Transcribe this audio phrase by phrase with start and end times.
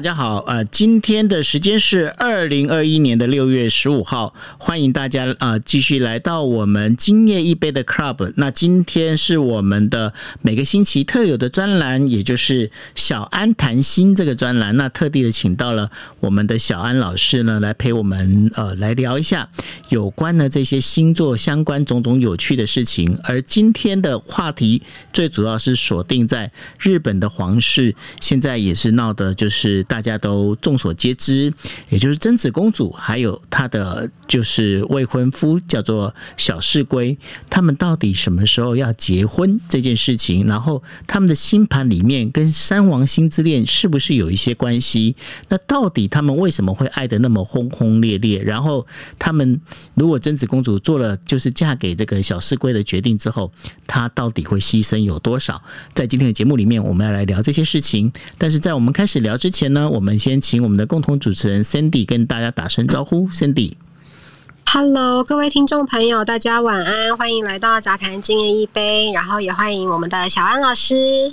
[0.00, 8.32] 大家好，呃，今天的时间是二零二一年的六月十五号，欢迎大家啊、继续来到我们今夜一杯的 Club。
[8.36, 14.74] 那今天是我们的每个星期特有的专栏，也就是小安谈心这个专栏。
[14.78, 19.50] 那特地的请到了我们的小安老师呢，来陪我们呃来聊一下
[19.90, 23.18] 有关的这些星座相关种种有趣的事情。
[23.24, 24.80] 而今天的话题
[25.12, 29.84] 最主要是锁定在日本的皇室，现在也是闹的就是。
[29.90, 31.52] 大家都众所皆知，
[31.88, 37.18] 也就是真子公主，还有她的就是未婚夫叫做小室圭，
[37.50, 40.46] 他们到底什么时候要结婚这件事情？
[40.46, 45.16] 然后他们的星盘里面跟三王星之恋是不是有一些关系？
[45.48, 48.40] 那到底他们为什么会爱的那么轰轰烈烈？
[48.44, 48.86] 然后
[49.18, 49.60] 他们
[49.94, 53.50] 如果真子公主做了就是嫁给这个小室圭的决定之后，
[53.88, 55.60] 她到底会牺牲有多少？
[55.92, 58.12] 在今天的节目里面，我们要来聊这些事情。
[58.38, 63.28] 但是在我们开始聊之前呢，我们先请我们的共同主持人 Sandy 跟大家打声招呼。
[63.28, 71.32] Sandy，Hello，各位听众朋友，大家晚安，欢迎来到杂谈今夜一杯，然后也欢迎我们的小安老师。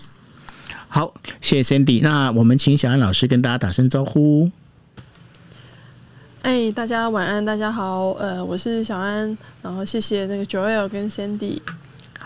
[0.88, 2.02] 好，谢谢 Cindy。
[2.02, 4.52] 那我们请小安老师跟大家打声招呼。
[6.44, 11.60] 哎，大家晚安，大家好，呃，我是小安，然后谢谢那个 Joel 跟 Sandy。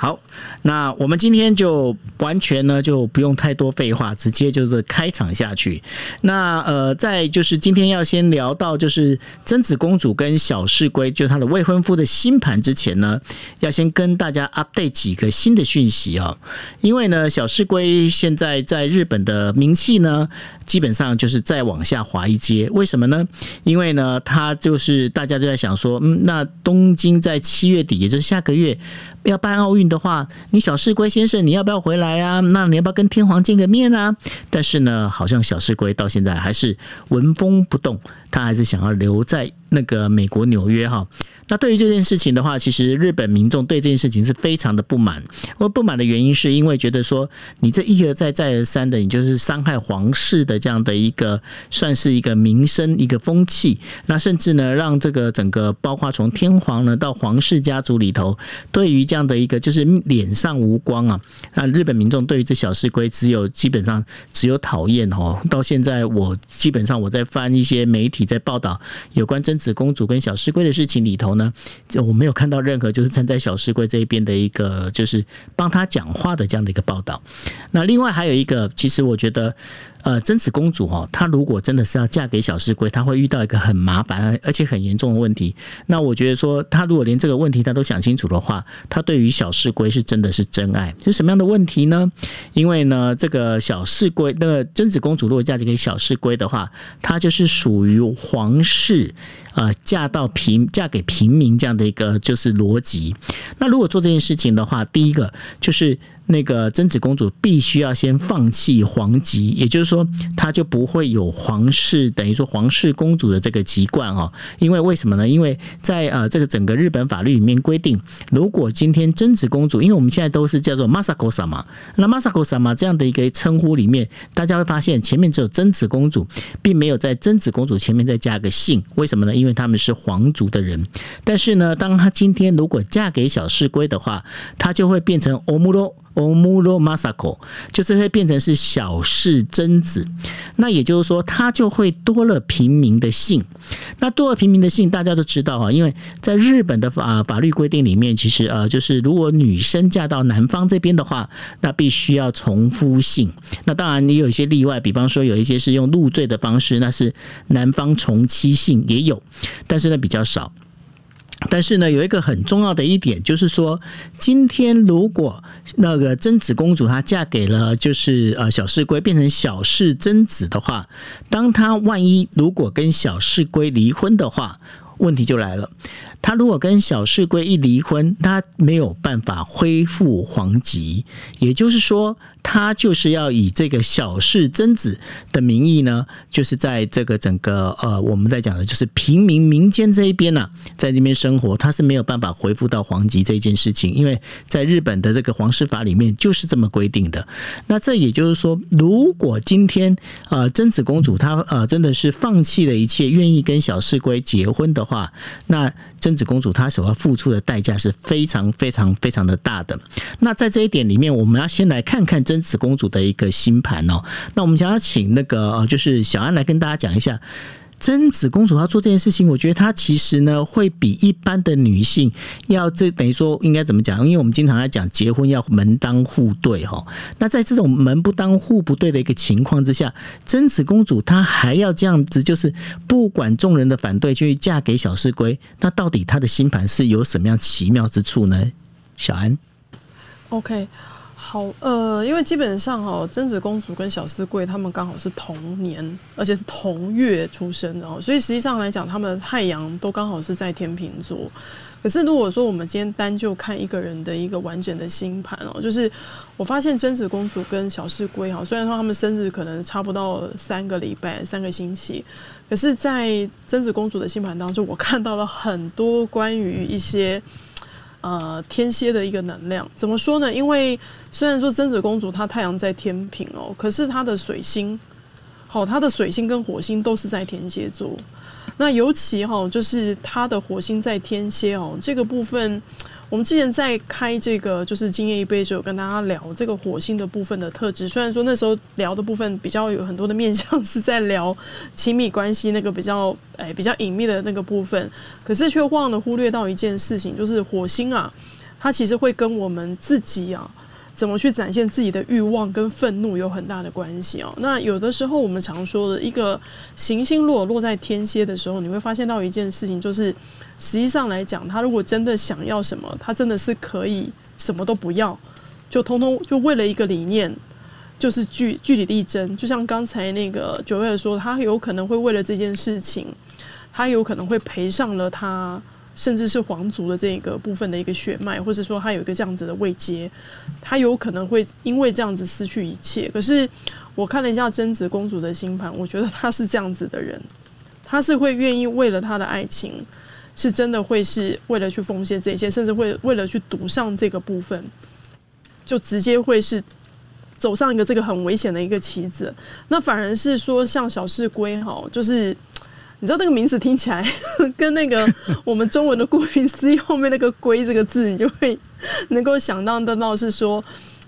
[0.02, 0.20] 好，
[0.64, 5.84] 那我们今天就完全呢就不用太多废话，直接就是开场下去。
[6.22, 13.22] 那呃，在就是今天要先聊到就是真子公主跟小室圭，就她的未婚夫的星盘之前呢，
[13.60, 16.36] 要先跟大家 update 几个新的讯息啊。
[16.80, 20.28] 因为呢，小室圭现在在日本的名气呢，
[20.72, 22.66] 基本上就是再往下滑一阶。
[22.72, 23.28] 为什么呢？
[23.64, 28.78] 因为呢，他就是大家都在想说，嗯，那东京在七月底，也就是下个月。
[29.24, 32.40] 要办奥运的话，你小市龟先生，你要不要回来啊？
[32.40, 34.16] 那你要不要跟天皇见个面啊？
[34.50, 36.78] 但是呢，好像小市龟到现在还是
[37.10, 38.00] 纹风不动，
[38.32, 41.06] 他还是想要留在那个美国纽约哈。
[41.48, 45.22] 那对于这件事情的话，其实日本民众对这件事情是非常的不满。
[45.58, 53.78] 我不满的原因是因为觉得说，你这一而再再而三的，你就是伤害皇室的这样的一个，算是一个名声、一个风气。
[54.06, 58.38] 那甚至呢，让这个整个包括从天皇呢到皇室家族里头，
[58.72, 61.20] 对于这样的一个就是脸上无光啊。
[61.56, 64.02] 那日本民众对于这小室圭只有基本上
[64.32, 65.38] 只有讨厌哦。
[65.50, 68.80] 到现在我基本上我在翻一些媒体在报道
[69.12, 71.54] 有关真子公主跟小师龟的事情里头呢。
[72.08, 75.24] 我没有看到任何就是站在小师龟这一边的一个就是
[75.56, 77.22] 帮他讲话的这样的一个报道。
[77.72, 79.56] 那另外还有一个，其实我觉得。
[80.04, 85.56] 呃，真子公主哦，她如果真的是要嫁给小室圭，她会遇到一个很麻烦而且很严重的问题。
[85.86, 90.94] 那我觉得说，她如果连这个问题她都想清楚的话，她对于小室圭是真的是真爱。
[91.04, 92.12] 是什么样的问题呢？
[92.54, 99.14] 因为呢，这个小室圭，那个真子公主如果嫁给小室圭的话，她就是属于皇室，
[99.54, 103.16] 呃，嫁到平嫁给平民这样的一个就是逻辑。
[103.60, 105.98] 那如果做这件事情的话，第一个就是。
[106.32, 114.32] 那个真子公主必须要先放弃皇籍，也就是说，她就不会有皇室，等于说皇室公主的这个籍贯哦。
[114.60, 115.28] 因为为什么呢？
[115.28, 118.00] 因为在呃这个整个日本法律里面规定，
[118.32, 121.64] 如果今天真子公主，因为我们现在都是叫做 Masako sam，
[121.96, 126.26] 那 Masako sam 这样的一个称呼里面，大家会发现前面只有真子公主，
[126.62, 128.82] 并没有在真子公主前面再加个姓。
[128.96, 129.36] 为什么呢？
[129.36, 130.88] 因为他们是皇族的人。
[131.26, 134.24] 但是呢，当她今天如果嫁给小室圭的话，
[134.58, 135.94] 她就会变成 Omuro。
[136.22, 137.40] 欧穆罗马萨口
[137.72, 140.08] 就是会变成是小室贞子，
[140.58, 143.44] 那也就是说，他就会多了平民的姓。
[144.00, 151.30] 那多了平民的姓，大家都知道啊，因为在日本的法法律规定里面，其实呃，就是如果女生嫁到男方这边的话，
[151.62, 153.32] 那必须要从夫姓。
[153.66, 157.14] 那当然也有一些例外，比方说有一些是用入赘的方式，那是
[157.48, 159.22] 男方从妻姓也有，
[159.68, 160.52] 但是呢比较少。
[161.52, 163.82] 但是呢，有一个很重要的一点，就是说，
[164.18, 165.44] 今天如果
[165.76, 170.88] 那个贞子公主她嫁给了就是呃小室圭，变成小世贞子的话，
[171.30, 174.62] 当她万一如果跟小室圭离婚的话，
[175.00, 175.70] 问题就来了。
[176.22, 181.06] 他如果跟小室圭一离婚，他没有办法恢复皇籍，
[181.40, 185.00] 也就是说，他就是要以这个小室真子
[185.32, 197.28] 的名义呢，就是在这个整个呃，我们在讲的就是平民民间这一边呢、啊，在这边生活，他是没有办法恢复到皇籍这件事情，因为在日本的这个皇室法里面就是这么规定的。
[197.68, 199.96] 那这也就是说，如果今天
[200.30, 205.12] 呃真子公主她呃真的是放弃了一切，愿意跟小室圭结婚的话，
[205.48, 209.80] 那真贞子公主她所要付出的代价是非常非常非常的大的。
[210.20, 214.04] 那在这一点里面，我们要先来看看贞子公主的一个星盘哦。
[214.36, 217.18] 那我们想要请那个就是小安来跟大家讲一下。
[217.82, 222.12] 贞子公主她做这件事情，我觉得她其实呢会比一般的女性
[222.46, 224.06] 要这等于说应该怎么讲？
[224.06, 226.86] 因为我们经常来讲结婚要门当户对哈。
[227.18, 229.92] 那在这种门不当户不对的一个情况之下，
[230.24, 232.54] 贞子公主她还要这样子，就是
[232.88, 235.40] 不管众人的反对，去嫁给小室圭。
[235.62, 238.52] 那到底她的星盘是有什么样奇妙之处呢？
[238.96, 239.36] 小安
[240.30, 240.68] ，OK。
[241.32, 245.34] 好，呃，因为基本上哈，贞子公主跟小室圭他们刚好是同
[245.64, 251.32] 年，而且是同月出生的哦，所以实际上来讲，他们的太阳都刚好是在天秤座。
[251.82, 255.90] 可是如果说我们今天单就看一个人的一个完整的星盘哦，就是
[256.36, 262.04] 我发现贞子公主跟小室圭哈，虽然说他们生日可能差不到三个礼拜、三个星期，
[262.50, 263.08] 可是，在
[263.48, 267.22] 贞子公主的星盘当中，我看到了很多关于一些。
[268.02, 270.34] 呃，天蝎的一个能量怎么说呢？
[270.34, 270.80] 因为
[271.12, 274.80] 虽然说贞子公主她太阳在天平哦，可是她的水星，
[275.48, 277.96] 好，她的水星跟火星都是在天蝎座。
[278.58, 282.62] 那尤其哈，就是她的火星在天蝎哦，这个部分。
[283.12, 287.88] 我们之前在开这个就是今夜一杯酒，跟大家聊这个火星的部分的特质。
[287.88, 291.36] 虽然说那时候聊的部分比较有很多的面向是在聊
[291.76, 294.90] 亲密关系那个比较诶比较隐秘的那个部分，
[295.26, 298.10] 可是却忘了忽略到一件事情，就是火星啊，
[298.58, 300.50] 它其实会跟我们自己啊
[300.94, 304.34] 怎么去展现自己的欲望跟愤怒有很大的关系哦。
[304.38, 306.40] 那有的时候我们常说的一个
[306.78, 310.16] 行星如果落在天蝎的时候，你会发现到一件事情就是。
[310.62, 315.18] 实际上来讲，他如果真的想要什么，他真的是可以什么都不要，
[315.72, 317.36] 就通通就为了一个理念，
[317.98, 319.36] 就是据据理力争。
[319.36, 323.08] 就像刚才那个九月说，他有可能会为了这件事情，
[323.74, 325.60] 他有可能会赔上了他
[325.96, 330.10] 甚至是皇族的这个部分的一个血脉，或者说他有一个这样子的位阶，
[330.62, 333.10] 他有可能会因为这样子失去一切。
[333.10, 333.50] 可是
[333.96, 337.20] 我看了一下贞子公主的星盘，我觉得她是这样子的人，
[337.84, 339.84] 她是会愿意为了她的爱情。
[340.36, 344.64] 是真的会是为了去奉献这些，甚至会为了去赌上这个部分，
[345.66, 346.64] 就直接会是
[347.38, 349.34] 走上一个这个很危险的一个棋子。
[349.68, 352.36] 那反而是说，像小室圭哈，就是
[353.00, 354.08] 你知道那个名字听起来
[354.58, 355.08] 跟那个
[355.44, 358.58] 我们中文的顾名思义后面那个“龟”这个字，你就会
[359.10, 360.64] 能够想到得到是说。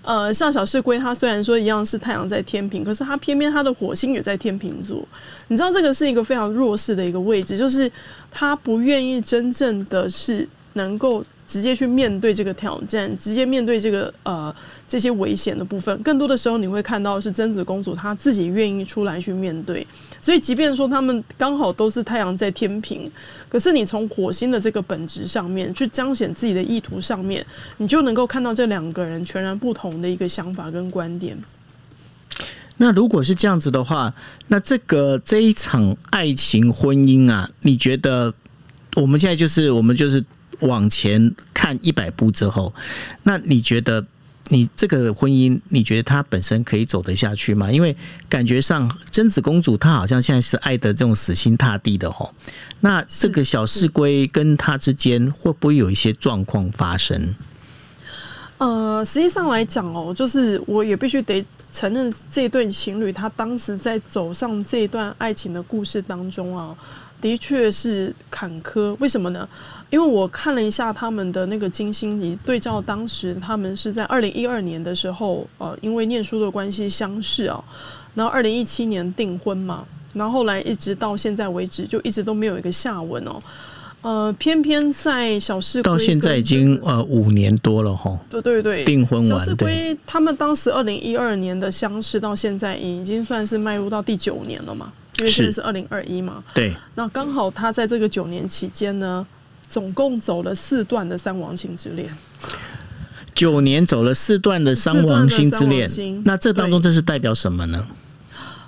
[0.06, 5.02] 呃，像小室圭，他虽然说一样是太阳在天平，可是他偏偏他的火星也在天平座。
[5.48, 7.90] 你知道这个是一个非常弱势的一个位置，就是
[8.34, 14.54] 他不愿意真正的是能够直接去面对这个挑战，直接面对这个呃
[14.88, 15.96] 这些危险的部分。
[16.02, 19.86] 更多的时候，你会看到是贞子公主她自己愿意出来去面对。
[20.20, 23.10] 所以，即便说他们刚好都是太阳在天平，
[23.46, 27.44] 可是你从火星的这个本质上面去彰显自己的意图上面，
[27.76, 31.36] 你就能够看到这两个人全然不同的一个想法跟观点。
[32.76, 34.14] 那如果是这样子的话，
[34.48, 38.34] 那这个这一场爱情婚姻啊，你觉得
[38.96, 40.24] 我们现在就是我们就是
[40.60, 42.74] 往前看一百步之后，
[43.22, 44.04] 那你觉得？
[44.50, 47.72] 你这个婚姻，你觉得它本身可以走得下去吗？
[47.72, 47.96] 因为
[48.28, 52.30] 感觉上贞子公主她好像现在是爱的这种死心塌地的吼。
[52.80, 57.34] 那这个小室圭跟她之间会不会有一些状况发生？
[58.58, 61.42] 呃，实际上来讲哦，就是我也必须得
[61.74, 66.72] 承认，这对情侣他当时在走上这段爱情的故事当中啊，
[67.20, 68.96] 的确是坎坷。
[69.00, 69.48] 为什么呢？
[69.90, 77.62] 因为我看了一下他们的那个金星，你对照当时他们是在二零一二年的时候，呃，因为念书的关系相识啊，
[78.14, 83.36] 然后二零一七年订婚嘛，然后后来一直到现在为止，就一直都没有一个下文哦，
[84.04, 99.26] 呃，偏偏在小室圭到现在已经呃五年多了哈，对对对，订婚完，小室圭他们当时二零一二年的相识到现在已经算是迈入到第九年了嘛，因为现在是二零二一嘛，对，那刚好他在这个九年期间呢。
[99.66, 102.08] 总共走了四段的三王星之恋，
[103.34, 105.88] 九年走了四段的三王星之恋，
[106.24, 107.88] 那这当中这是代表什么呢？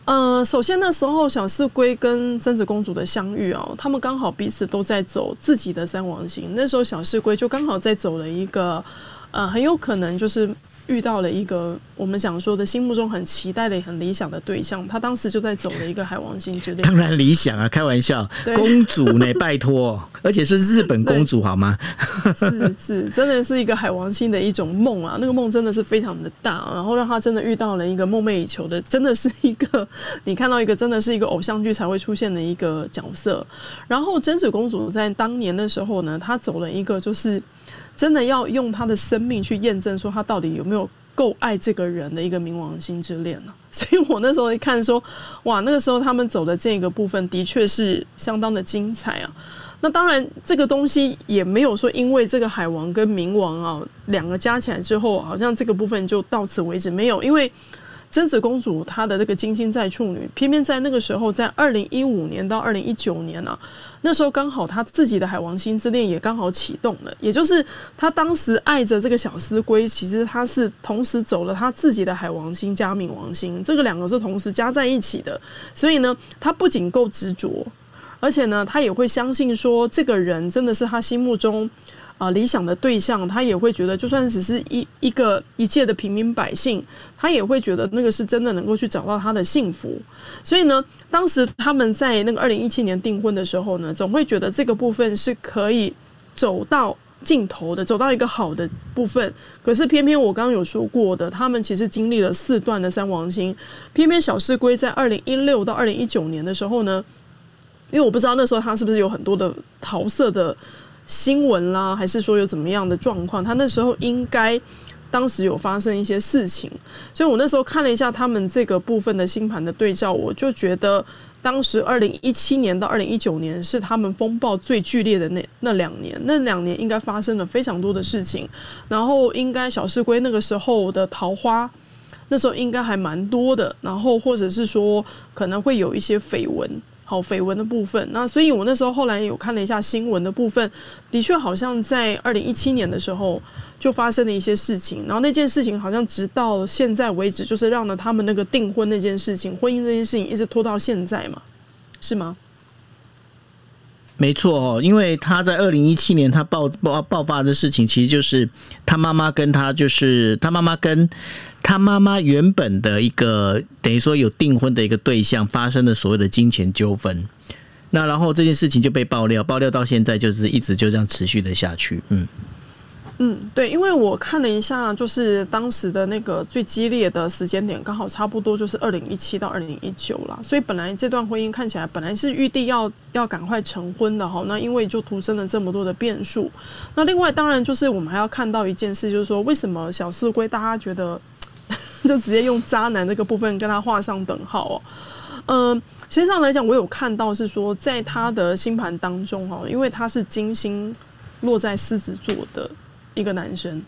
[0.06, 6.52] 嗯，首先那时候小四龟跟贞子公主的相遇哦，他们刚好彼此都在走自己的三王星。
[6.54, 8.82] 那时候小四龟就刚好在走了一个
[9.32, 10.48] 呃，很有可能就是
[10.87, 16.83] 遇到了一个我们想说的心目中很期待的、很理想的对象，他当时就在走了一个海王星之恋。
[16.83, 19.26] 当然理想啊，开玩笑，公主呢？
[19.38, 21.76] 拜托，而且是日本公主好吗？
[22.37, 25.19] 是是，真的是一个海王星的一种梦啊！
[25.21, 29.87] 那个梦真的是非常的大，然后让他真的遇到了一个梦寐以求的，真的是一个
[30.25, 33.45] 你看到一个真的是一个偶像剧才会出现的一个角色。
[33.88, 37.43] 然后贞子公主在当年的时候呢，她走了一个就是。
[37.97, 43.53] 真的要用他的生命去验证，说他到底有没有够爱这个人的一个冥王星之恋呢？
[43.73, 45.03] 所以我那时候一看说，
[45.45, 49.31] 哇，那个时候他们走的这个部分的确是相当的精彩啊。
[49.81, 57.50] 那当然，这个东西也没有说因为这个海王跟冥王啊两个加起来之后，好像这个部分就到此为止，没有，因为。
[58.16, 63.58] 贞子公主她的这个金星在处女，偏偏在那个时候，在二零一五年到二零一九年呢、啊，
[64.00, 67.62] 那时候刚好她自己的海王星之恋也刚好启动了，也就是
[67.94, 75.38] 她当时爱着这个小丝龟，其实她是同时走了她自己的海王星加冥王星，这个两个是同时加在一起的，
[75.75, 77.66] 所以呢，她不仅够执着，
[78.18, 81.68] 而且呢，她也会相信说这个人真的是她心目中。
[82.18, 86.82] 啊，理想的对象，他也会觉得，就算只是一一个一介的平民百姓，
[87.14, 90.00] 他也会觉得那个是真的能够去找到他的幸福。
[90.42, 95.92] 所以呢，当时他们在那个二零一七年订婚的时候呢，总会觉得这个部分是可以
[96.35, 99.30] 走到尽头的，走到一个好的部分。
[99.62, 103.54] 可是偏偏我刚刚有说过的，他们其实经历了四段的三王星，
[103.92, 107.04] 偏偏小室圭在二零一六到二零一九年的时候呢，
[107.90, 110.56] 因为我不知道那时候他是不是有很多的桃色的。
[111.06, 113.42] 新闻啦，还是说有怎么样的状况？
[113.42, 114.60] 他那时候应该
[115.10, 116.70] 当时有发生一些事情，
[117.14, 121.04] 所以我那时候看了一下他们这个部分的星盘的对照，我就觉得
[121.40, 128.48] 当时二零一七年到二零一九年是他们风暴最剧烈的那那两年，那两年应该发生了非常多的事情，
[128.88, 131.70] 然后应该小室圭那个时候的桃花，
[132.28, 136.68] 那时候应该还蛮多的，然后或者是说可能会有一些绯闻。
[137.08, 140.68] 好绯闻的部分，那所以我那时候后来有看了一下新闻的部分，
[141.08, 143.40] 的确好像在二零一七年的时候
[143.78, 151.40] 就发生了一些事情，然后那件事情好像直到现在为止，就是让了他们那个订婚那件事情，婚姻这件事情一直拖到现在嘛，
[152.00, 152.36] 是吗？
[154.16, 158.48] 没错哦，因为他在二零一七年他爆爆爆发的事情，其实就是
[158.84, 161.08] 他妈妈跟他就是他妈妈跟。
[161.62, 167.26] 他妈妈原本的一个等于说有订婚的一个对象发生了所谓的金钱纠纷，
[167.90, 172.00] 那然后这件事情就被爆料，爆料到现在就是一直就这样持续的下去。
[172.10, 172.28] 嗯
[173.18, 186.48] 嗯，对，因为我看了一下，就是当时的那个最激烈的时间点，刚好差不多就是二零一七到二零一九了，所以本来这段婚姻看起来本来是预定要要赶快成婚的哈，那因为就徒生了这么多的变数。
[186.94, 191.20] 那另外当然就是我们还要看到一件事，就是说为什么小室圭大家觉得。
[192.06, 194.82] 就直接用渣男这个部分跟他画上等号哦。
[195.46, 200.94] 嗯，实际上来讲，我有看到是说，在他的星盘当中哈，因为他是金星
[201.42, 202.68] 落在狮子座的
[203.14, 203.80] 一个男生，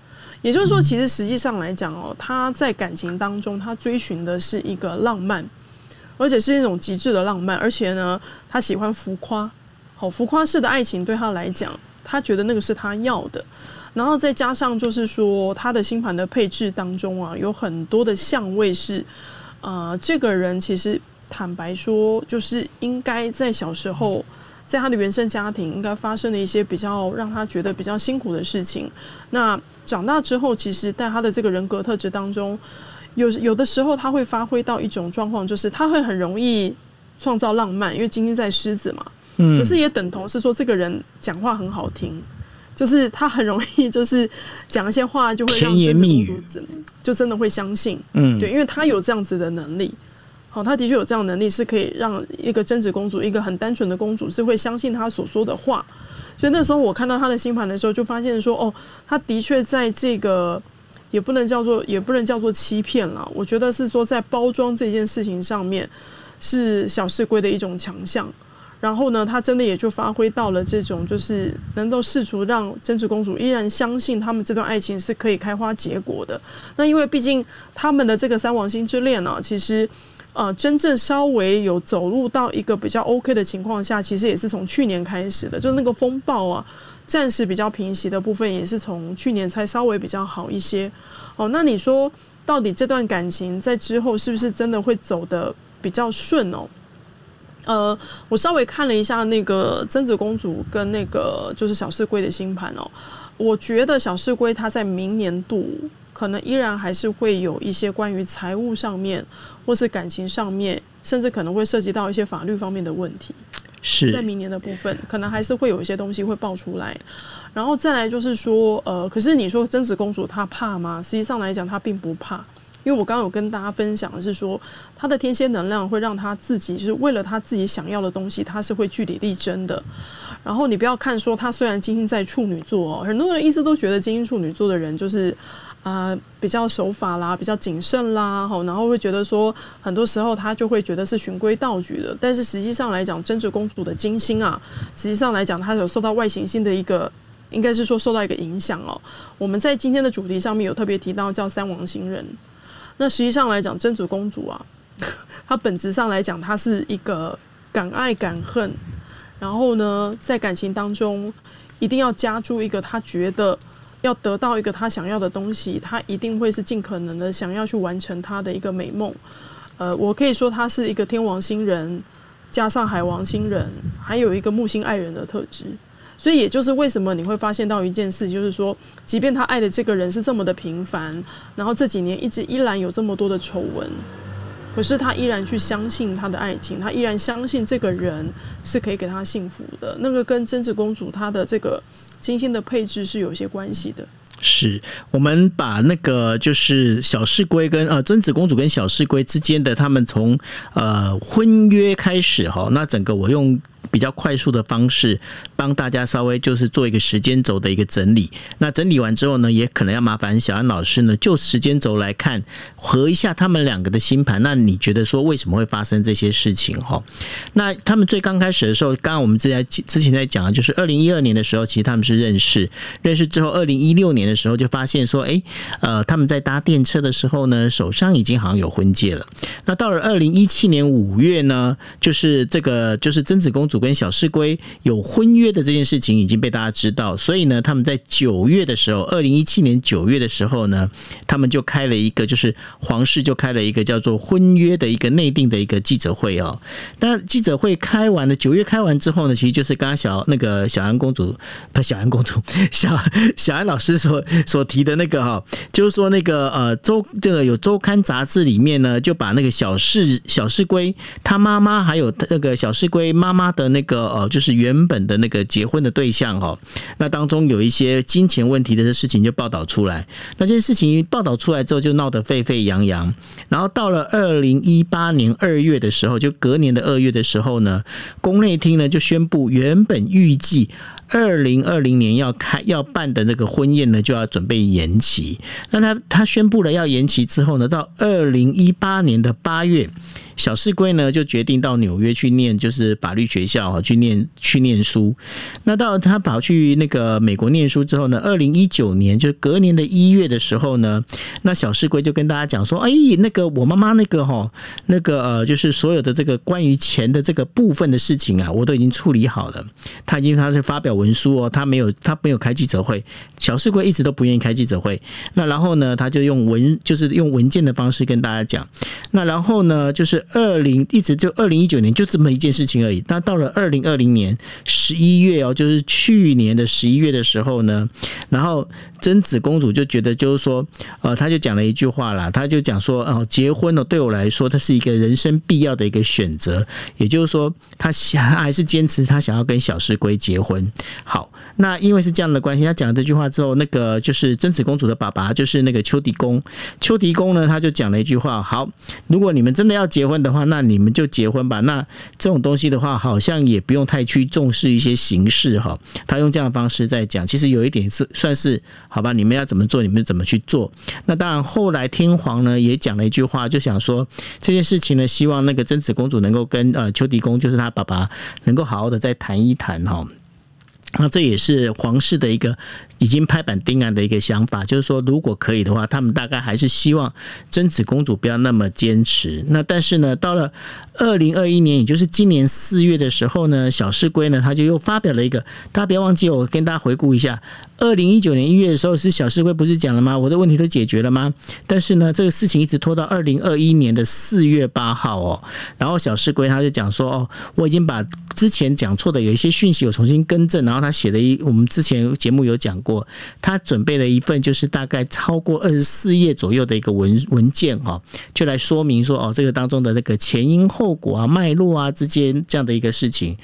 [0.43, 5.45] 也就是说，其实实际上来讲哦，他在感情当中，他追寻的是一个浪漫，
[6.17, 9.51] 而且是一种极致的浪漫，而且呢，他喜欢浮夸，
[9.97, 11.73] 好浮夸式的爱情对他来讲，
[12.05, 13.45] 他觉得那个是他要的。
[13.99, 19.01] 然后再加上，就是说他的星盘的配置当中啊，有很多的相位是，
[19.61, 24.25] 啊、呃，这个人其实坦白说，就是应该在小时候，
[24.69, 28.89] 在他的原生家庭应该发生了一些比较让他觉得比较辛苦的事情。
[29.31, 32.57] 那长大之后，其实在他的这个人格特质当中，
[33.17, 36.73] 有有的时候他会发挥到一种状况，就是他会很容易
[37.19, 39.05] 创造浪漫，因为今天在狮子嘛，
[39.39, 42.23] 嗯，可是也等同是说这个人讲话很好听。
[42.79, 44.31] 就是他很容易，就是
[44.69, 46.41] 讲一些话就会让甜言蜜语，
[47.03, 47.99] 就真的会相信。
[48.13, 49.93] 嗯，对，因为他有这样子的能力。
[50.49, 55.85] 好，他的确有这样的能力，是可以让一个贞子公主，一个很单纯的公主，是会相信他所说的话。
[56.37, 58.73] 所以那时候我看到他的星盘的时候，就发现说，哦，
[59.09, 60.63] 他的确在这个
[61.11, 63.29] 也不能叫做也不能叫做欺骗了。
[63.35, 65.91] 我觉得是说在包装这件事情上面，
[66.39, 68.33] 是小室圭的一种强项。
[68.81, 76.41] 然后呢，他真的也就发挥到了这种，就是能够试图让真子公主依然相信他们这段爱情是可以开花结果的。
[76.77, 77.45] 那因为毕竟
[77.75, 79.89] 他们的这个三王星之恋呢、其实
[80.33, 86.65] 呃，真正稍微有走入到一个比较 OK 的情况下，其实也是从去年开始的，就那个风暴啊，
[87.05, 90.89] 暂时比较平息的部分，也是从去年才稍微比较好一些。
[91.35, 92.13] 哦，那你说
[92.47, 96.69] 到底这段感情在之后是不是真的会走得比较顺哦？
[97.69, 97.97] 呃，
[98.31, 102.91] 我稍微看了一下那个贞子公主跟那个就是小室圭的星盘哦，
[103.37, 105.69] 我觉得小室圭他在明年度
[106.15, 109.23] 可能依然还是会有一些关于财务上面，
[109.67, 113.35] 或是感情上面，甚至可能会涉及到一些法律方面的问题。
[113.83, 116.99] 是在明年的部分，可能还是会有一些东西会爆出来。
[117.55, 121.01] 然后再来就是说，呃，可是你说贞子公主她怕吗？
[121.03, 122.45] 实际上来讲，她并不怕。
[122.89, 124.59] 因为我刚刚有跟大家分享的是说，
[124.97, 129.83] 他的天蝎能量会让他自己，就是为了他自己想要的东西，他是会据理力争的。
[130.43, 135.37] 然后你不要看说他虽然金星在处女座，很多人一直都觉得金星处女座的人就是
[135.83, 142.17] 啊、比较守法啦，比较谨慎啦，然后会觉得说很多时候他就会觉得是循规蹈矩的。
[142.19, 144.59] 但是实际上来讲，真子公主的金星啊，
[144.97, 147.13] 实际上来讲，它有受到外行星的一个，
[147.51, 148.99] 应该是说受到一个影响哦。
[149.37, 152.25] 我们在今天的主题上面有特别提到叫三王星人。
[152.99, 154.61] 那实际上来讲，真子公主啊，
[155.47, 157.39] 她本质上来讲，她是一个
[157.73, 158.71] 敢爱敢恨，
[159.41, 161.33] 然后呢，在感情当中
[161.79, 163.57] 一定要加注一个她觉得
[164.03, 169.15] 要得到一个她想要的东西，她一定会是尽可能的想要去完成她的一个美梦。
[169.77, 172.03] 呃，我可以说她是一个天王星人，
[172.51, 173.71] 加上海王星人，
[174.03, 175.67] 还有一个木星爱人的特质。
[176.21, 181.23] 所以，也就是为什么你会发现到一件事，就是说，即便他爱的这个人是这么的平凡，
[181.55, 183.89] 然后这几年一直依然有这么多的丑闻，
[184.75, 188.29] 可是他依然去相信他的爱情，他依然相信这个人
[188.65, 189.97] 是可以给他幸福的。
[190.01, 191.81] 那个跟贞子公主她的这个
[192.21, 194.05] 精心的配置是有些关系的。
[194.41, 194.83] 是
[195.13, 200.37] 我们把那个就是小室圭跟呃贞子公主跟小室圭之间的他们从
[200.75, 203.61] 呃婚约开始哈，那整个我用。
[203.91, 205.21] 比较快速的方式，
[205.57, 208.31] 帮大家稍微就是做一个时间轴的一个整理。
[208.59, 212.43] 那整理完之后呢，也可能要麻烦小安老师呢，就时间轴来看，
[212.77, 214.43] 合一下他们两个的星盘。
[214.43, 216.79] 那你觉得说为什么会发生这些事情？
[216.81, 217.03] 哈，
[217.55, 222.69] 那他们最刚开始的时候，刚刚我们之前之前在讲的，就是二零一二年的时候，其实他们是认识，
[223.03, 225.43] 认识之后，二零一六年的时候就发现说，哎，
[225.81, 229.27] 呃，他们在搭电车的时候呢，手上已经好像有婚戒了。
[229.65, 233.78] 那到了二零一七年五月呢，就是这个就是贞子公主。
[233.79, 240.91] 跟小室圭有婚约的这件事情已经被大家知道，所以呢，他们在九月的时候，二零一七年九月的时候呢，
[241.27, 246.61] 他们就开了一个，就是皇室就开了一个叫做婚约的一个内定的一个记者会哦。
[246.99, 251.37] 但记者会开完了，九月开完之后呢，其实就是刚刚小那个小安公主，
[251.73, 252.43] 不，小安公主，
[252.73, 252.99] 小
[253.37, 263.68] 小安老师所所提的那个哈，就是说那个呃周这个有周刊杂志里面呢，就把那个小室小室圭他妈妈还有那个小室圭妈妈的。
[263.69, 266.59] 那个呃，就是原本的那个结婚的对象哈，
[266.99, 270.07] 那当中有一些金钱问题的事情就报道出来，
[270.39, 273.15] 那这件事情报道出来之后就闹得沸沸扬扬，
[273.49, 277.85] 然后到了二零一八年二月的时候，就隔年的二月的时候呢，
[278.21, 280.71] 宫内厅呢就宣布原本预计
[281.09, 285.39] 二零二零年要开要办的那个婚宴呢就要准备延期，
[285.71, 289.89] 那他他宣布了要延期之后呢，到二零一八年的八月。
[290.39, 295.15] 小室圭呢，就决定到纽约去念，就是法律学校哈，去念去念书。
[295.65, 301.05] 那到他跑去那个美国念书之后呢，二零一九年就是隔年的一月的时候呢，
[301.43, 304.51] 那小室圭就跟大家讲说：“哎，那个我妈妈那个哈，
[304.87, 309.67] 那个呃，就是所有的这个关于钱的这个部分的事情啊，我都已经处理好了。
[310.07, 313.05] 他已经他是发表文书哦，他没有他没有开记者会。
[313.39, 315.03] 小室圭一直都不愿意开记者会。
[315.35, 318.67] 那然后呢，他就用文就是用文件的方式跟大家讲。
[319.11, 320.25] 那然后呢，就是。
[320.33, 323.03] 二零一直就二零一九年就这么一件事情而已。
[323.09, 327.89] 那到了二零二零年十一月哦，就是去年的十一月的时候呢，
[328.29, 328.69] 然后
[329.01, 330.67] 真子公主就觉得就是说，
[331.03, 336.67] 呃，她就讲了一句话啦，她就讲说，哦，结婚呢对我来说，它是一个人生必要的一个选择。
[336.97, 340.71] 也就是说，他想还是坚持他想要跟小石龟结婚。
[341.05, 341.31] 好。
[341.61, 346.41] 那因为是这样的关系，他讲了这句话之后，那个就是真子公主的爸爸，就是那个丘迪公。
[346.81, 348.69] 丘迪公呢，他就讲了一句话：好，
[349.09, 351.61] 如果你们真的要结婚的话，那你们就结婚吧。
[351.61, 351.85] 那
[352.19, 355.79] 这种东西的话，好像也不用太去重视一些形式哈。
[356.07, 359.13] 他用这样的方式在讲，其实有一点是算是好吧。
[359.13, 360.71] 你们要怎么做，你们怎么去做。
[361.07, 364.07] 那当然，后来天皇呢也讲了一句话，就想说
[364.41, 368.09] 这件事情呢，希望那个真子公主能够跟呃丘迪公，就是他爸爸，
[368.45, 370.07] 能够好好的再谈一谈哈。
[370.99, 372.57] 那这也是皇室的一个
[372.99, 377.13] 已经拍板定案的一个想法，就是说，如果可以的话，他们大概还是希望
[377.51, 379.45] 真子公主不要那么坚持。
[379.49, 380.53] 那但是呢，到了
[380.99, 385.41] 二零二一年，也就是今年四月的时候呢，小室圭呢，他就又发表了一个，
[385.73, 387.41] 大家不要忘记，我跟大家回顾一下。
[387.81, 390.19] 二零一九年一月的时候，是小室圭不是讲了吗？
[390.19, 391.33] 我的问题都解决了吗？
[391.65, 395.41] 但是呢，这个事情一直拖到二零二一年的四月八号哦。
[395.79, 402.88] 然后小室圭他就讲说：“哦，我已经把之前讲错的有一些讯息有重新更正。”然后他写了一，我们之前节目有讲过，
[403.43, 408.01] 他准备了一份就是大概超过二十四页左右的一个文文件哈，
[408.35, 413.37] 就来说明说哦，这个当中的那个前因后果啊、脉络啊之间这样的一个事情。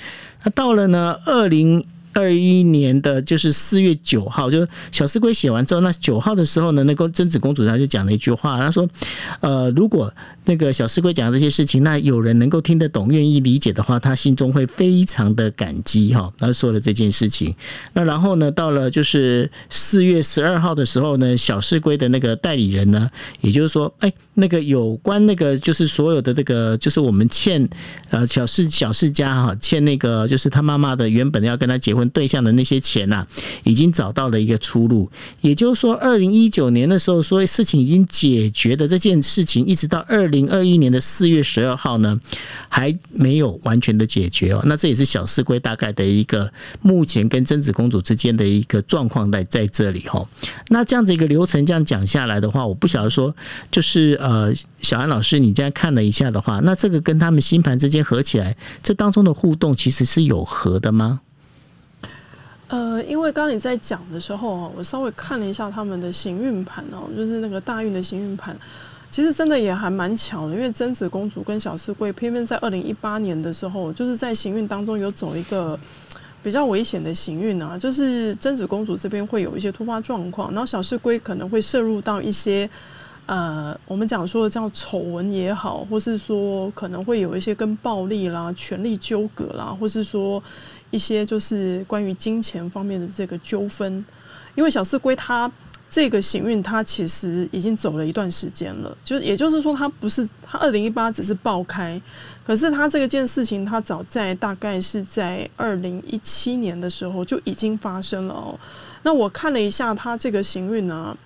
[0.45, 1.85] 那到了呢，二零。
[2.17, 8.89] 二一年的就是四月九号，就小室圭写完之后，那九号的时候呢，那个贞子公主她就讲了一句话，她说
[9.43, 17.55] ：“呃，如果那个小室圭讲的这些事情，那有人能够听得懂、愿意理解的话，他心中会非常的感激哈。”他说了这件事情。
[17.93, 27.69] 那然后呢，到了就是四月十二号的时候呢，小室圭的那个代理人呢，也就是说，哎，那个有关那个就是所有的这个，就是我们欠
[28.11, 32.05] 呃小世小世家哈欠那个就是他妈妈的原本要跟他结婚。
[32.15, 33.27] 对象的那些钱呐、
[33.65, 35.11] 已经找到了一个出路。
[35.41, 42.21] 也就是说，二零一九年的时候，所以事情已经解决的这件事情，一直到二零二一年的四月十二号呢，
[42.69, 44.61] 还没有完全的解决哦。
[44.67, 50.27] 那这也是小四龟大概的一个目前跟贞子公主之间的一个状况在在这里哦。
[50.71, 53.33] 那这样子一个流程这样讲下来的话，我不晓得说，
[53.71, 61.21] 就是呃，小安老师你这样看了一下的话，那这个跟他们星盘之间合起来，这当中的互动其实是有合的吗？
[62.69, 68.57] 呃，因为刚刚你在讲的时候，我稍微看了一下他们的行运盘哦，就是那个大运的行运盘，
[69.15, 75.79] 其实真的也还蛮巧的，因为贞子公主跟小室圭偏偏在二零一八年的时候，就是在行运当中有走一个
[76.43, 82.69] 比较危险的行运啊，就是贞子公主这边会有一些突发状况，然后小室圭可能会涉入到一些
[83.27, 90.43] 呃，我们讲说的叫丑闻也好，或是说可能会有一些跟暴力啦、权力纠葛啦，或是说。
[90.91, 94.05] 一些就是关于金钱方面的这个纠纷，
[94.55, 95.51] 因为小室圭他
[95.95, 102.03] 这个行运，它其实已经走了一段时间了，就也就是说，它不是它二零一八只是爆开，
[102.45, 108.59] 可是它这个件事情，它早在大概是在二零一七年的时候就已经发生了哦。
[109.05, 111.17] 那我看了一下它这个行运呢，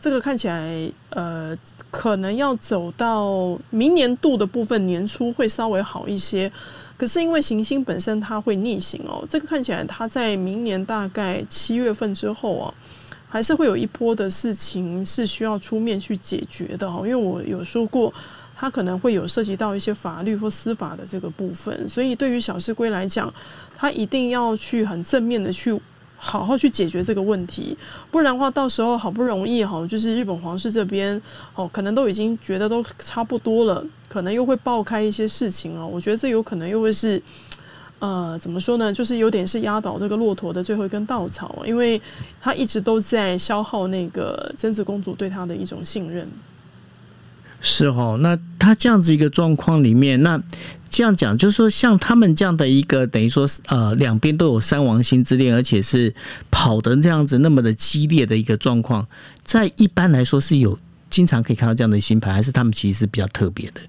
[0.00, 1.58] 这个看起来呃，
[1.90, 6.48] 可能要走到明年度的部分，年初会稍微好一些。
[6.96, 12.72] 可是因为行星本身它会逆行哦，这个看起来它在明年大概七月份之后啊，
[13.34, 17.00] 还是会有一波的事情是需要出面去解决的哦。
[17.02, 18.14] 因为我有说过，
[18.54, 23.34] 它可能会有涉及到一些法律或司法的这个部分，所以对于小室圭来讲，
[23.76, 25.76] 他一定要去很正面的去。
[26.16, 27.76] 好好去解决这个问题，
[28.10, 31.20] 不然的话，到时候好不容易哈，就是日本皇室这边
[31.54, 35.86] 哦，可能都已经觉得都差不多了，可能又会爆开一些事情哦。
[35.86, 37.20] 我觉得这有可能又会是，
[37.98, 38.92] 呃，怎么说呢？
[38.92, 42.00] 就是有点是压倒这个骆驼的最后一根稻草，因为
[42.40, 46.28] 他一直都在消耗那个贞子公主对他的一种信任。
[47.60, 50.42] 是哦，那他这样子一个状况里面，那。
[50.90, 56.14] 这样讲，就是说，像他们这样的一个，等于说，呃，两边都有三王星之恋，而且是
[56.52, 59.04] 跑的这样子那么的激烈的一个状况，
[59.42, 60.78] 在一般来说是有
[61.10, 63.80] 经常可以看到这样的星牌，还是他们其实是比较特别的？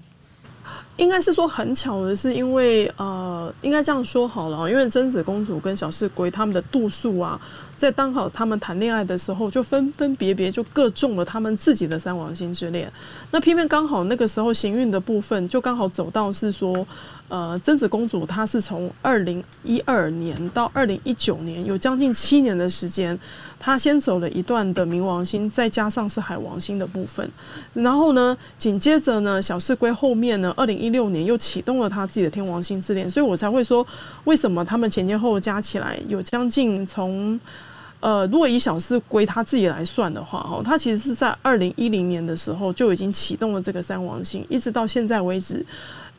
[0.96, 7.40] 应该是说很巧的是，因为呃，应该这样说好了，因为贞子公主跟小室圭他们的度数啊。
[7.76, 12.90] 在刚好他们谈恋爱的时候，就分分别别就各中了他们自己的三王星之恋。
[13.30, 16.86] 那偏偏刚好那个时候行运的部分，就刚好走到是说，
[17.28, 23.18] 呃，贞子公主她是从二零一二年到二零一九年，有将近七年的时间，
[23.58, 27.28] 他先走了一段的冥王星，再加上是海王星的部分。
[27.74, 33.08] 然后呢，紧接着呢，小室圭后面呢，二零一六年又启动了他自己的天王星之恋。
[33.08, 33.86] 所以我才会说，
[34.24, 37.38] 为什么他们前前后后加起来有将近从。
[37.98, 45.64] 呃，如果以小四归他自己来算的话，哦，他其实是在二零一零年的时候就已经启动了这个三王星，一直到现在为止，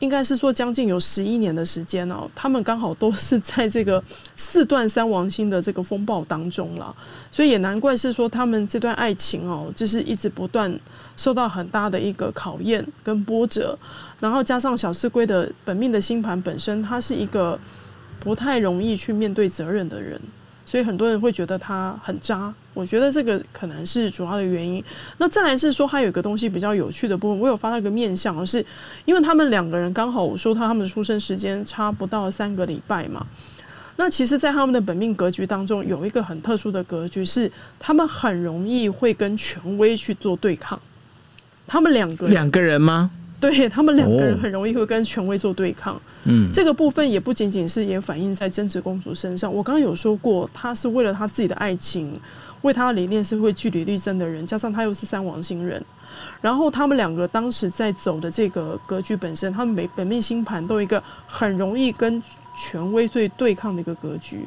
[0.00, 2.28] 应该是说将近有十一年的时间哦。
[2.34, 4.02] 他们刚好都是在这个
[4.36, 6.94] 四段三王星的这个风暴当中了，
[7.32, 10.72] 所以也难怪是说他们这段爱情哦，就是一直不断
[11.16, 13.78] 受到很大的一个考验跟波折，
[14.20, 17.58] 然后加上小四龟的本命的星盘本身，他是一个
[18.20, 20.20] 不太容易去面对责任的人。
[20.64, 24.82] 所以很多人会觉得他很渣，我觉得这个可能是主要的原因。
[25.18, 28.64] 那再来是说，还有一个东西比较有趣的部分，我有发到一个面相，是
[29.04, 33.26] 因为他们两个人刚好我说他他们的出生时间差不到三个礼拜嘛。
[33.96, 40.78] 那其实，在他们的本命格局当中，有一个很特殊的格局，是他们很容易会跟权威去做对抗。
[41.66, 43.10] 他们两个两个人吗？
[43.40, 49.52] 对，他们两个人很容易会跟权威做对抗，嗯，这个部分也不仅仅是也反映在贞子公主身上。
[49.52, 52.12] 我刚刚有说过，她是为了她自己的爱情，
[52.62, 55.82] 为他的理念是会据理力争的人，加上他又是三王星人，
[56.40, 62.22] 然后他们两个当时在走的这个格局本身，他们每本命星盘都有一个很容易跟
[62.56, 64.40] 权威对对抗的一个格局。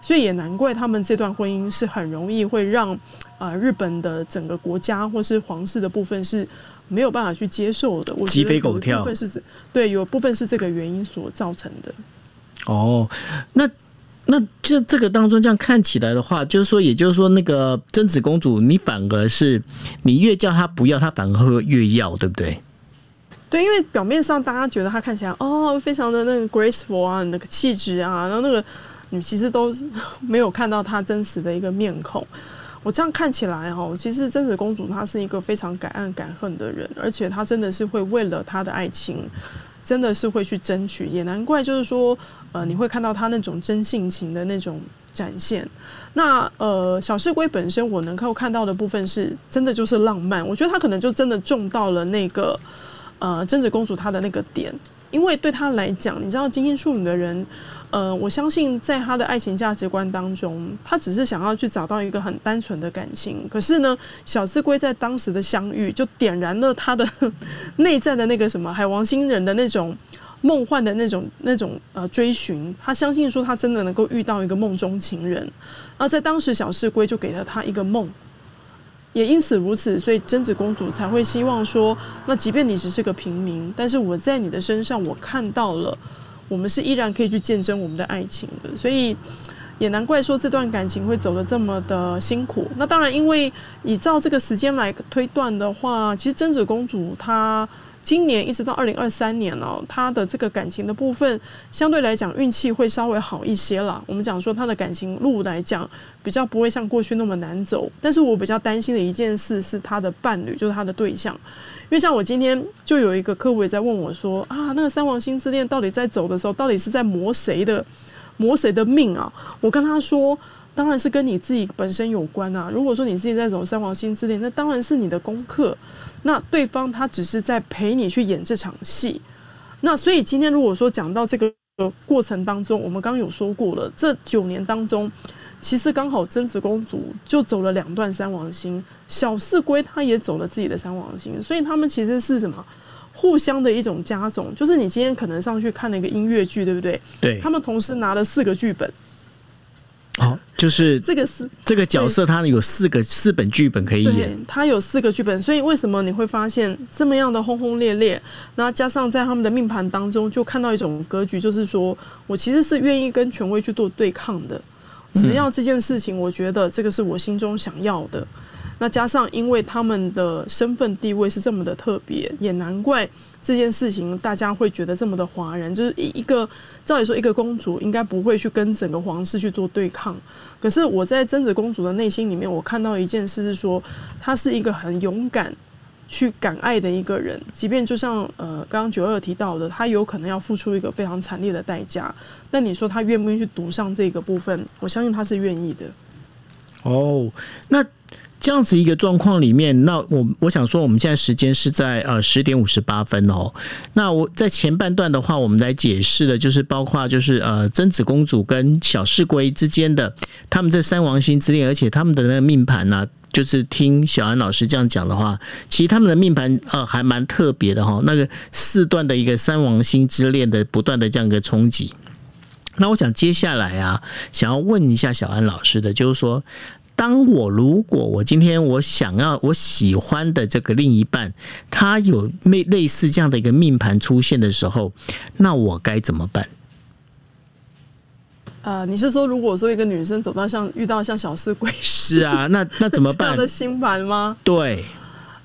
[0.00, 2.92] 所以也难怪他们这段婚姻是很容易会让
[3.36, 6.48] 啊、呃、日本的整个国家或是皇室的部分是
[6.86, 8.14] 没有办法去接受的。
[8.14, 9.42] 我觉得有部分是这
[9.72, 11.92] 对，有部分是这个原因所造成的。
[12.66, 13.08] 哦，
[13.54, 13.68] 那
[14.30, 19.62] 那这这个当中这样看起来的话，就是说，也就是说，那个贞子公主，你反而是
[20.02, 22.60] 你越叫她不要，她反而会越要，对不对？
[23.48, 28.62] 对，因为表面上大家觉得她看起来哦，非常的那个 graceful 啊，那个气质啊，然后那个
[29.08, 29.74] 你其实都
[30.20, 32.24] 没有看到她真实的一个面孔。
[32.82, 39.26] 我这样看起来哦，其实贞子公主她是一个非常敢爱敢恨的人，而且她真的是会为了她的爱情。
[39.88, 42.16] 真的是会去争取，也难怪，就是说，
[42.52, 44.78] 呃，你会看到他那种真性情的那种
[45.14, 45.66] 展现。
[46.12, 50.46] 那呃，小室圭本身，我能够看到的部分是真的就是浪漫。
[50.46, 52.54] 我觉得他可能就真的中到了那个
[53.18, 54.70] 呃贞子公主她的那个点，
[55.10, 57.46] 因为对他来讲，你知道，精英处女的人。
[57.90, 63.48] 呃，我相信在他的爱情价值观当中，他只是想要去找到一个很单纯的感情。
[63.48, 63.96] 可是呢，
[64.26, 67.08] 小室圭在当时的相遇，就点燃了他的
[67.76, 69.96] 内在的那个什么海王星人的那种
[70.42, 72.74] 梦幻的那种那种呃追寻。
[72.84, 75.50] 他相信说，他真的能够遇到一个梦中情人。
[75.96, 78.06] 而在当时，小室圭就给了他一个梦，
[79.14, 81.96] 也因此如此，所以贞子公主才会希望说，
[82.26, 85.96] 那即便你只是个平民，但是我在你的身上，我看到了。
[86.48, 89.14] 我们是依然可以去见证我们的爱情的，所以
[89.78, 92.66] 也难怪说这段感情会走得这么的辛苦。
[92.76, 97.68] 那当然，因为你照这个时间来推断的话，其实贞子公主她
[98.08, 101.38] 今年一直到二零二三年哦，他的这个感情的部分
[101.70, 104.02] 相对来讲运气会稍微好一些啦。
[104.06, 105.86] 我们讲说他的感情路来讲
[106.22, 111.34] 比较不会像过去那么难走，但是我比较担心的一件事是他的伴侣，就是他的对象。
[111.34, 117.84] 因为像我今天就有一个客户也在问我说啊，那个三王星之恋到底在走的时候，到底是在磨谁的
[118.38, 119.30] 磨谁的命啊？
[119.60, 120.38] 我跟他说，
[120.74, 122.70] 当然是跟你自己本身有关啊。
[122.72, 125.76] 如果说你自己在走三王星之恋，那当然是你的功课。
[126.22, 129.20] 那对方他只是在陪你去演这场戏。
[129.80, 131.52] 那所以今天如果说讲到这个
[132.04, 135.10] 过程当中，我们刚刚有说过了，这九年当中。
[135.60, 142.64] 其实刚好贞子公主就走了两段三王星，小四龟他也走了自己的三王星，所以他们其实是什么？
[143.12, 144.54] 互相的一种加总。
[144.54, 147.00] 就是你今天可能上去看了一个音乐剧，对不对？
[147.20, 147.40] 对。
[147.40, 148.88] 他们同时拿了四个剧本。
[150.18, 154.36] 哦，就是这个是这个角色，他有四个四本剧本可以演。
[154.44, 158.20] 他有四个剧本，所以为什么你会发现这么样的轰轰烈烈？
[158.56, 164.60] 那加上在他们的命盘当中，就看到一种格局，就是说我其实是愿意跟权威去做对抗的。
[165.14, 168.26] 只要这件事情，我觉得这个是我心中想要的。
[168.80, 173.08] 那加上，因为他们的身份地位是这么的特别，也难怪
[173.42, 175.74] 这件事情大家会觉得这么的哗然。
[175.74, 176.48] 就是一一个，
[176.88, 180.16] 照理说，一个公主应该不会去跟整个皇室去做对抗。
[180.58, 183.82] 可是我在贞子公主的内心里面，我看到一件事是说，
[184.18, 185.54] 她是一个很勇敢。
[186.10, 192.14] 去敢爱的一个人，即便就像呃刚刚九二提到的，她有可能要付出一个非常惨烈的代价。
[192.50, 194.58] 那你说她愿不愿意去赌上这个部分？
[194.80, 195.84] 我相信她是愿意的。
[196.84, 197.30] 哦，
[197.68, 197.84] 那
[198.48, 203.52] 这样子一个状况里面，那我我想说，我们现在时间是在呃十点五十八分哦。
[203.92, 210.14] 那我在前半段的话，我们来解释的就是包括就是呃贞子公主跟小室圭之间的
[210.48, 218.00] 他们这三王星之恋，而且他们的那个命盘呢、就是听小安老师这样讲的话，其实他们的命盘呃还蛮特别的哈。
[218.04, 221.92] 那个四段的一个三王星之恋的不断的这样一个冲击。
[222.80, 224.00] 那我想接下来啊，
[224.32, 226.44] 想要问一下小安老师的，就是说，
[226.98, 231.32] 当我如果我今天我想要我喜欢的这个另一半，
[231.70, 234.92] 他有类类似这样的一个命盘出现的时候，
[235.36, 236.48] 那我该怎么办？
[238.62, 243.18] 呃，你是说，如果说一个女生走到像遇到像小四鬼是啊，那那怎么办？
[243.18, 244.36] 这样的星盘吗？
[244.42, 244.84] 对，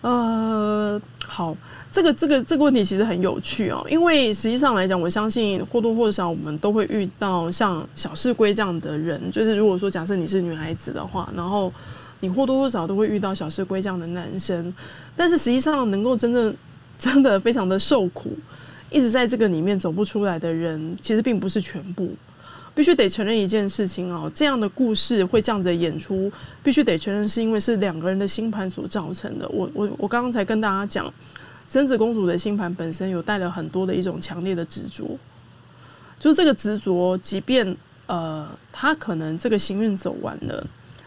[0.02, 1.56] 呃，好，
[1.94, 11.72] 这个这个这个问题其实很有趣哦，因为实际上来讲，我相信或多或少我们都会遇到像小室圭这样的人，就是如果说假设你是女孩子的话，然后
[12.22, 14.74] 你或多或少都会遇到小室圭这样的男生，
[15.16, 16.52] 但是实际上能够真正
[16.98, 18.36] 真的非常的受苦，
[18.90, 22.12] 一直在这个里面走不出来的人，其实并不是全部。
[22.76, 26.32] 必须得承认一件事情哦，这样的故事会这样子演出，
[26.64, 29.48] 必须得承认是因为是两个人的星盘所造成的。
[29.50, 31.14] 我我我刚刚才跟大家讲，
[31.74, 35.18] 贞子公主的星盘本身有带了很多的一种强烈的执着，
[36.20, 40.64] 就是这个执着，即便呃，她可能这个行运走完了，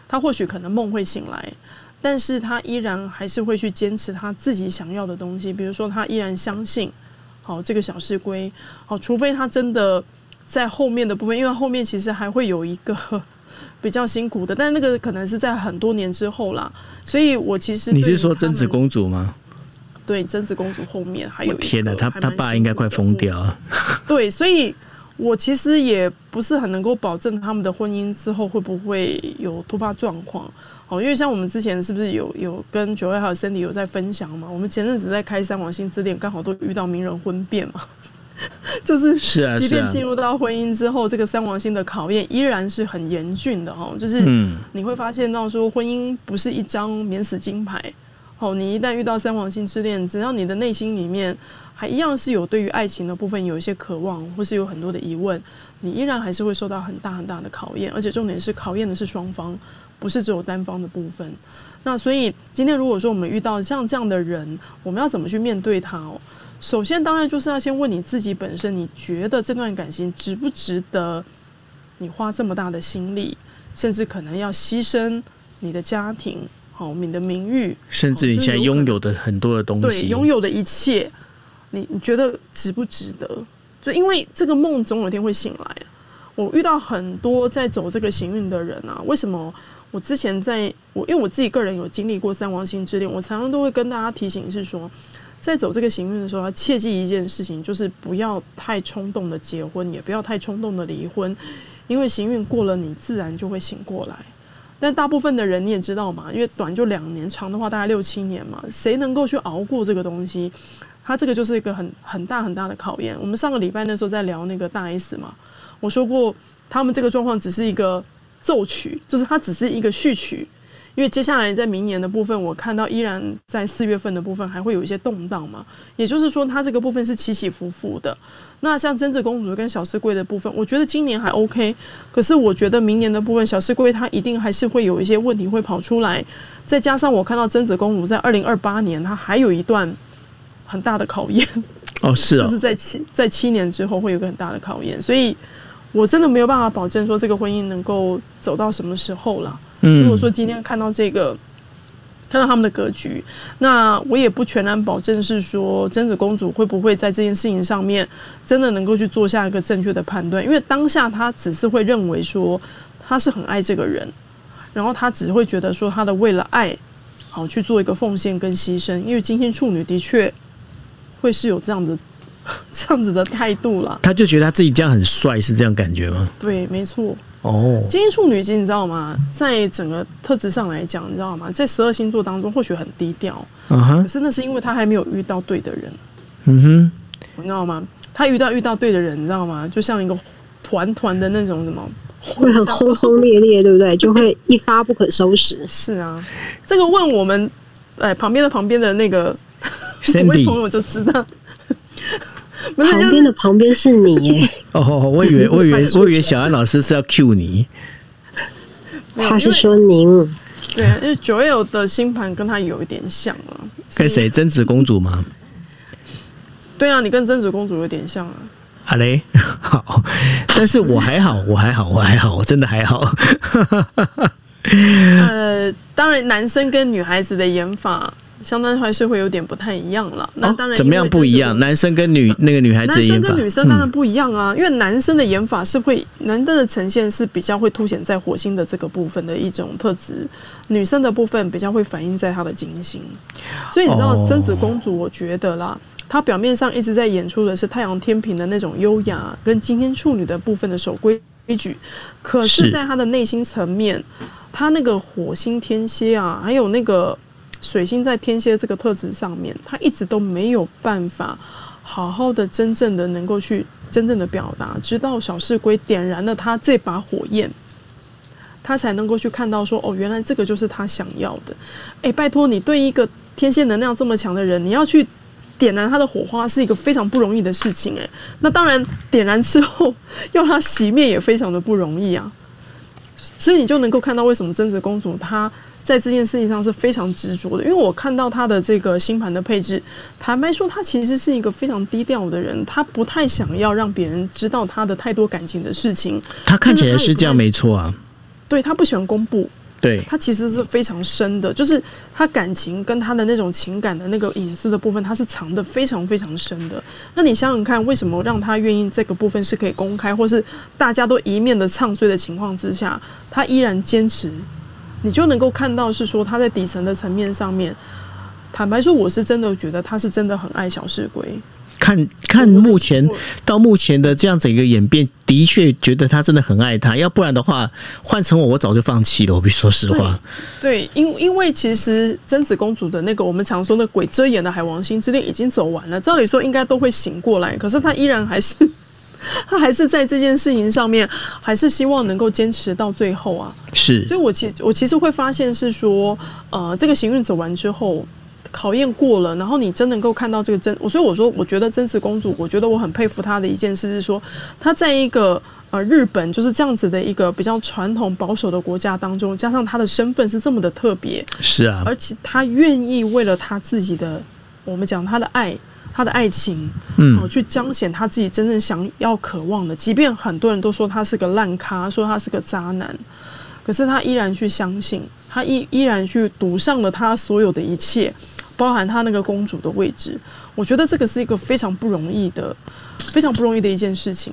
[0.09, 1.53] 她或许可能梦会醒来，
[2.01, 5.53] 但是她依然还是会去坚持她自己想要的东西。
[5.53, 6.91] 比如说，她依然相信，
[7.43, 8.51] 好这个小室圭，
[8.85, 10.03] 好，除非她真的。
[10.49, 12.95] 在后面的部分，因为后面其实还会有一个
[13.81, 16.71] 比较辛苦的，但那个可能是在很多年之后啦。
[17.03, 19.35] 所以我其实你是说贞子公主吗？
[20.07, 23.55] 对，贞子公主后面还有一天哪，他他爸应该快疯掉了。
[24.07, 24.73] 对，所以
[25.17, 30.49] 我其实也不是很能够保证他们的婚姻之后会不会有突发状况。
[30.87, 34.47] 哦，因为像我们之前是不是有有跟九月还有 Cindy 有在分享嘛？
[34.49, 37.81] 我们前阵子在开三王星之恋，刚好都遇到名人婚变嘛。
[38.85, 43.97] 就是是啊，即便进入到婚姻之后，这个三王星的考验依然是很严峻的哦。
[43.99, 44.23] 就是
[44.71, 47.83] 你会发现到说，婚姻不是一张免死金牌。
[48.39, 51.35] 哦，你一旦遇到三王星之恋，只要你的内心里面
[51.73, 55.41] 还一样是有对于爱情的部分有一些渴望，或是有很多的疑问，
[55.81, 57.91] 你依然还是会受到很大很大的考验。
[57.91, 59.57] 而且重点是考验的是双方，
[59.99, 61.33] 不是只有单方的部分。
[61.83, 66.19] 那所以今天如果说我们遇到像这样的人，我们要怎么去面对他哦？
[66.59, 71.23] 首先，当然就是要先问你自己本身，你觉得这段感情值不值得
[71.97, 73.35] 你花这么大的心力，
[73.73, 75.23] 甚至可能要牺牲
[75.61, 76.47] 你的家庭。
[76.79, 81.09] 好，你的名誉，甚至你现在拥有的很多的东西，对，拥有的一切，
[81.71, 83.27] 你你觉得值不值得？
[83.81, 85.75] 就因为这个梦总有一天会醒来。
[86.35, 89.51] 我遇到很多在走这个行运的人啊，为什么？
[89.89, 94.91] 我之前在我因为我自己个人有经历过三王星之恋，我常常都会跟大家提醒是说，
[95.41, 101.35] 在走这个行运的时候，要切记一件事情，就是不要太冲动的结婚，也不要太冲动的离婚，
[101.87, 104.15] 因为行运过了，你自然就会醒过来。
[104.79, 108.63] 但大部分的人你也知道嘛，因为短就两年，长的话大概六七年嘛。
[108.71, 110.51] 谁能够去熬过这个东西？
[111.03, 113.17] 他这个就是一个很很大很大的考验。
[113.19, 115.33] 我们上个礼拜那时候在聊那个大 S 嘛，
[115.79, 116.35] 我说过
[116.69, 118.03] 他们这个状况只是一个
[118.41, 120.47] 奏曲，就是它只是一个序曲。
[120.97, 125.63] 因为接下来在明年的部分，我看到依然在四月份的部分还会有一些动荡嘛，
[125.95, 128.17] 也就是说，它这个部分是起起伏伏的。
[128.61, 131.75] 那像贞子公主跟小四贵的部分，我觉得今年还 OK，
[132.11, 136.25] 可是我觉得明年的部分，小四贵它一定还是会有一些问题会跑出来。
[136.65, 139.87] 再加上我看到贞子公主在二零二八年，它还有一段
[140.65, 141.47] 很大的考验。
[142.01, 145.37] 哦，是啊， 就是在七在七年之后会有个很大的考验，所以
[145.91, 149.59] 我真的没有办法保证说这个婚姻能够走到什么时候了。
[149.81, 151.37] 嗯，如果说今天看到这个，
[152.29, 153.23] 看到他们的格局，
[153.59, 158.07] 那我也不全然保证是说贞子公主会不会在这件事情上面
[158.45, 162.59] 真的能够去做下一个正确的判断，因为当下他只是会认为说
[163.07, 164.05] 他是很爱这个人，
[164.73, 166.75] 然后他只会觉得说他的为了爱
[167.29, 170.33] 好去做一个奉献跟牺牲，因为今天处女的确
[171.21, 171.97] 会是有这样的
[172.73, 176.27] 这样子的态度了，他就觉得他自己这样很帅，是这样感觉吗？
[176.39, 177.15] 对，没错。
[177.43, 179.15] 哦，金星处女其实你知道吗？
[179.33, 181.51] 在整个特质上来讲，你知道吗？
[181.51, 185.93] 在十二星座当中，或许很低调，嗯哼，可是那是因为他还没有遇到对的人，
[186.45, 186.91] 嗯哼，
[187.37, 187.81] 你知道吗？
[188.13, 189.69] 他遇到遇到对的人，你知道吗？
[189.73, 190.17] 就像一个
[190.63, 191.87] 团团的那种什么，
[192.35, 193.95] 会很轰轰烈烈，对不对？
[193.95, 195.63] 就会一发不可收拾。
[195.67, 196.21] 是啊，
[196.65, 197.49] 这个问我们
[197.99, 199.33] 哎旁边的旁边的那个
[200.01, 201.25] Sandy 朋友就知道。
[202.75, 204.49] 旁边的旁边是你耶！
[204.73, 207.65] 哦，我以为 我以为我以为小安老师是要 cue 你，
[209.15, 210.07] 他是说您。
[210.75, 213.55] 对，因为九 L 的星盘跟他有一点像啊。
[213.95, 214.29] 跟谁？
[214.29, 215.23] 贞子公主吗？
[216.77, 218.33] 对啊，你跟贞子公主有点像啊。
[218.83, 219.21] 好嘞，
[219.61, 220.03] 好，
[220.55, 223.11] 但是我还好，我还好，我还好，我真的还好。
[224.63, 228.13] 呃，当然，男生跟女孩子的演法。
[228.43, 230.29] 相当还是会有点不太一样了。
[230.35, 231.57] 那当然、哦，怎么样不一样？
[231.59, 234.53] 男生跟女那个女孩子的演法，男生跟女生当然不一样啊。
[234.53, 240.27] 嗯、因为男生的演法是会，男的的呈现是比较会凸显在火星的这个部分的一种特质，
[240.67, 243.01] 女生的部分比较会反映在她的金星。
[243.71, 251.75] 所以你知道，贞子公主，我觉得啦，她表面上一直在演出的是太阳天平的那种优雅，跟金星处女的部分的守规规矩。
[252.21, 254.03] 可是，在她的内心层面，
[254.51, 257.17] 她那个火星天蝎啊，还有那个。
[257.61, 261.37] 水星在天蝎这个特质上面，他一直都没有办法
[261.81, 267.49] 好好的、真正的能够去真正的表达，直到小室贵点燃了他这把火焰，
[268.63, 271.55] 他才能够去看到说：“哦，原来这个就是他想要的。”
[272.03, 275.05] 诶，拜托你，对一个天蝎能量这么强的人，你要去
[275.57, 277.95] 点燃他的火花，是一个非常不容易的事情。
[277.95, 278.09] 诶，
[278.41, 279.93] 那当然，点燃之后
[280.33, 282.31] 要他熄灭也非常的不容易啊。
[283.39, 285.51] 所以你就能够看到为什么贞子公主她。
[285.87, 289.81] 在这件事情上是非常执着的，因为我看到他的这个星盘的配置，
[290.19, 296.21] 坦白说，他其实是一个非常低调的人，他不太想要让别人知道他的太多感情的事情。
[296.43, 297.93] 他看起来是这样，没错啊。
[298.49, 299.49] 对，他不喜欢公布，
[299.79, 301.81] 对，他其实是非常深的，就是
[302.13, 306.83] 他感情跟他的那种情感的那个隐私的部分，他是藏的非常非常深的。
[307.15, 310.43] 那你想想看，为什么让他愿意这个部分是可以公开，或是
[310.77, 313.01] 大家都一面的唱衰的情况之下，
[313.31, 314.29] 他依然坚持？
[315.01, 317.75] 你就能够看到是说他在底层的层面上面，
[318.51, 321.23] 坦白说，我是真的觉得他是真的很爱小室圭。
[321.79, 323.07] 看看目前
[323.45, 326.97] 到目前的这样子一个演变，的确觉得他真的很爱他。
[326.97, 327.69] 要不然的话，
[328.01, 329.35] 换成我，我早就放弃了。
[329.35, 330.19] 我必须说实话。
[330.59, 338.67] 对，因因为其实贞子公主的那个我们常说的鬼遮眼的海王星之恋已经走完了，照理说应该都会醒过来，可是他依然还是
[339.47, 341.07] 他还是在这件事情上面，
[341.41, 343.53] 还是希望能够坚持到最后啊。
[343.73, 346.17] 是，所以我其实我其实会发现是说，
[346.49, 348.05] 呃，这个行运走完之后。
[348.49, 354.19] 考验过了，然后你真能够看到这个真，所以我说，我觉得真实公主，我觉得我很佩服她的一件事是说，
[354.57, 355.39] 她在一个
[355.69, 364.19] 呃日本就是这样子的一个比较传统保守的国家当中，加上她的身份是这么的特别，是啊，而且她愿意为了她自己的，
[364.63, 365.55] 我们讲她的爱，
[365.97, 372.95] 她的爱情，嗯、呃，去彰显他自己真正想要渴望的，即便很多人都说他是个烂咖，说他是个渣男，
[373.65, 378.13] 可是他依然去相信，他依依然去赌上了他所有的一切。
[378.55, 380.19] 包含他那个公主的位置，
[380.53, 382.55] 我觉得这个是一个非常不容易的、
[383.11, 384.31] 非常不容易的一件事情。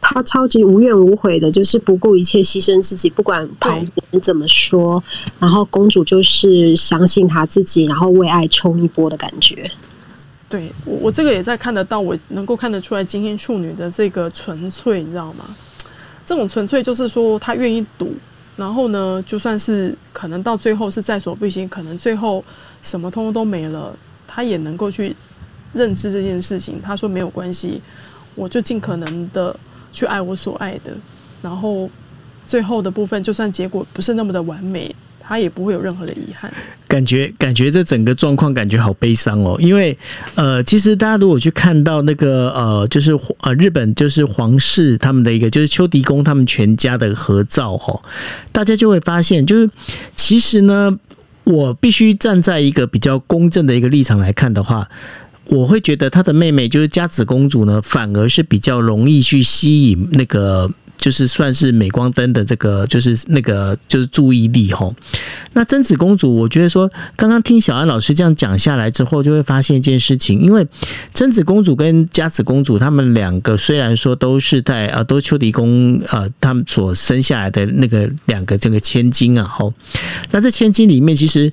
[0.00, 5.02] 他超级无怨无悔的，就是不顾一切牺牲自己，不管旁边人怎么说。
[5.38, 9.70] 然后公主就是相信她自己，然后为爱冲一波的感觉。
[10.54, 15.44] 对，我我这个也在看得到，我能够看得出来金星处女的这个纯粹，你知道吗？
[16.24, 18.14] 这种纯粹就是说她愿意赌。
[18.56, 22.44] 然后呢，就算是可能到最后是在所不惜，可能最后
[22.84, 23.92] 什么通通都没了，
[24.28, 25.12] 他也能够去
[25.72, 26.80] 认知这件事情。
[26.80, 27.82] 他说没有关系，
[28.36, 29.58] 我就尽可能的
[29.92, 30.92] 去爱我所爱的。
[31.42, 31.90] 然后
[32.46, 34.94] 最后的部分，就算结果不是那么的完美。
[35.26, 36.52] 他也不会有任何的遗憾。
[36.86, 39.96] 感觉感觉这整个状况感觉好悲伤哦，因为
[40.36, 48.00] 呃，其实大家如果去看到那个呃，就是呃日本就是皇室他们的一个就是秋迪公他们全家的合照哈，
[48.52, 49.68] 大家就会发现，就是
[50.14, 50.96] 其实呢，
[51.42, 54.88] 我必须站在一个比较公正的一个立场来看的话，
[55.46, 60.70] 我会觉得他的妹妹就是佳子公主呢，反而是比较容易去吸引那个。
[61.04, 64.94] 就是算是镁光灯的这个，就是那个，就是注意力吼。
[65.52, 70.66] 那贞子公主，我觉得说，刚刚听小安老师这样讲下来之后，就会发现一件事情，因为
[71.12, 79.74] 贞子公主跟佳子公主，他们两个虽然说都是在啊，都秋狄公呃，他们所生下来的那个两个这个千金啊，吼。
[80.30, 81.52] 那这千金里面，其实。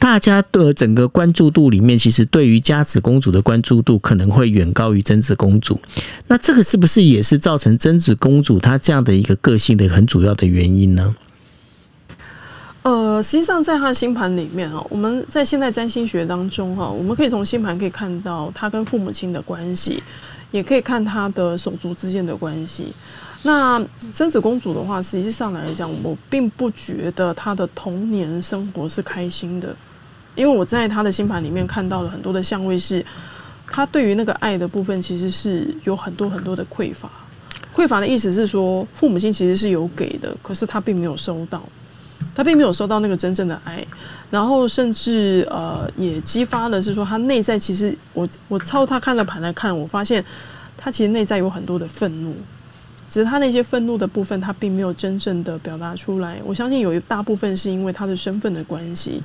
[0.00, 5.78] 大家的整个关注度里面，其实对于佳子公主的关注度可能会远高于真子公主。
[6.26, 11.14] 那这个是不是也是造成真子公主她这样的一个个性的很主要的原因呢？
[12.82, 20.02] 呃，实际上在她的星盘里面啊，我们在现代占星学当中哈，我们可以从星盘可以看到她跟父母亲的关系，
[20.50, 22.86] 也可以看她的手足之间的关系。
[23.42, 23.80] 那
[24.14, 29.76] 真子公主的话，实际上来讲，我并不觉得她的童年生活是开心的。
[30.34, 33.04] 因为我在他的星盘里面看到了很多的相位，是
[33.66, 37.10] 他对于那个爱的部分其实是有很多很多的匮乏。
[37.74, 41.62] 匮乏的意思是说，父母亲其实是有给的，可是他并没有收到，
[42.34, 43.86] 他并没有收到那个真正的爱。
[44.30, 50.24] 然后甚至呃，也激发了是说，他内在其实我我抄他看了盘来看，我发现
[50.76, 52.34] 他其实内在有很多的愤怒，
[53.08, 56.38] 只是他那些愤怒的部分，他并没有真正的表达出来。
[56.44, 59.22] 我相信有一大部分是因为他的身份的关系。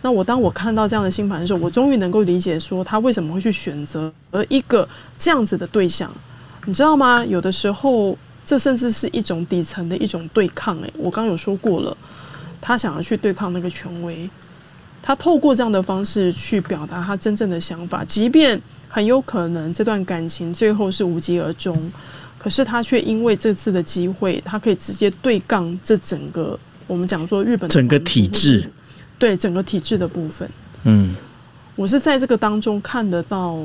[0.00, 4.88] 那我当我看到这样的星盘的时候，我终于能够理解说他为什么会去选择而一个
[5.18, 6.10] 这样子的对象，
[6.66, 7.24] 你知道吗？
[7.24, 10.78] 有的时候这甚至是一种底层的一种对抗。
[10.82, 11.96] 诶，我刚有说过了，
[12.60, 14.30] 他想要去对抗那个权威，
[15.02, 21.76] 他透过这样的方式去表达他真正的想法，即便很有可能这段感情最后是无疾而终，
[22.38, 28.70] 可是他却因为这次的机会，他可以直接对抗这整个我们讲说日本整个体制。
[29.18, 30.48] 对整个体制的部分，
[30.84, 31.14] 嗯，
[31.74, 33.58] 我是在这个当中看得到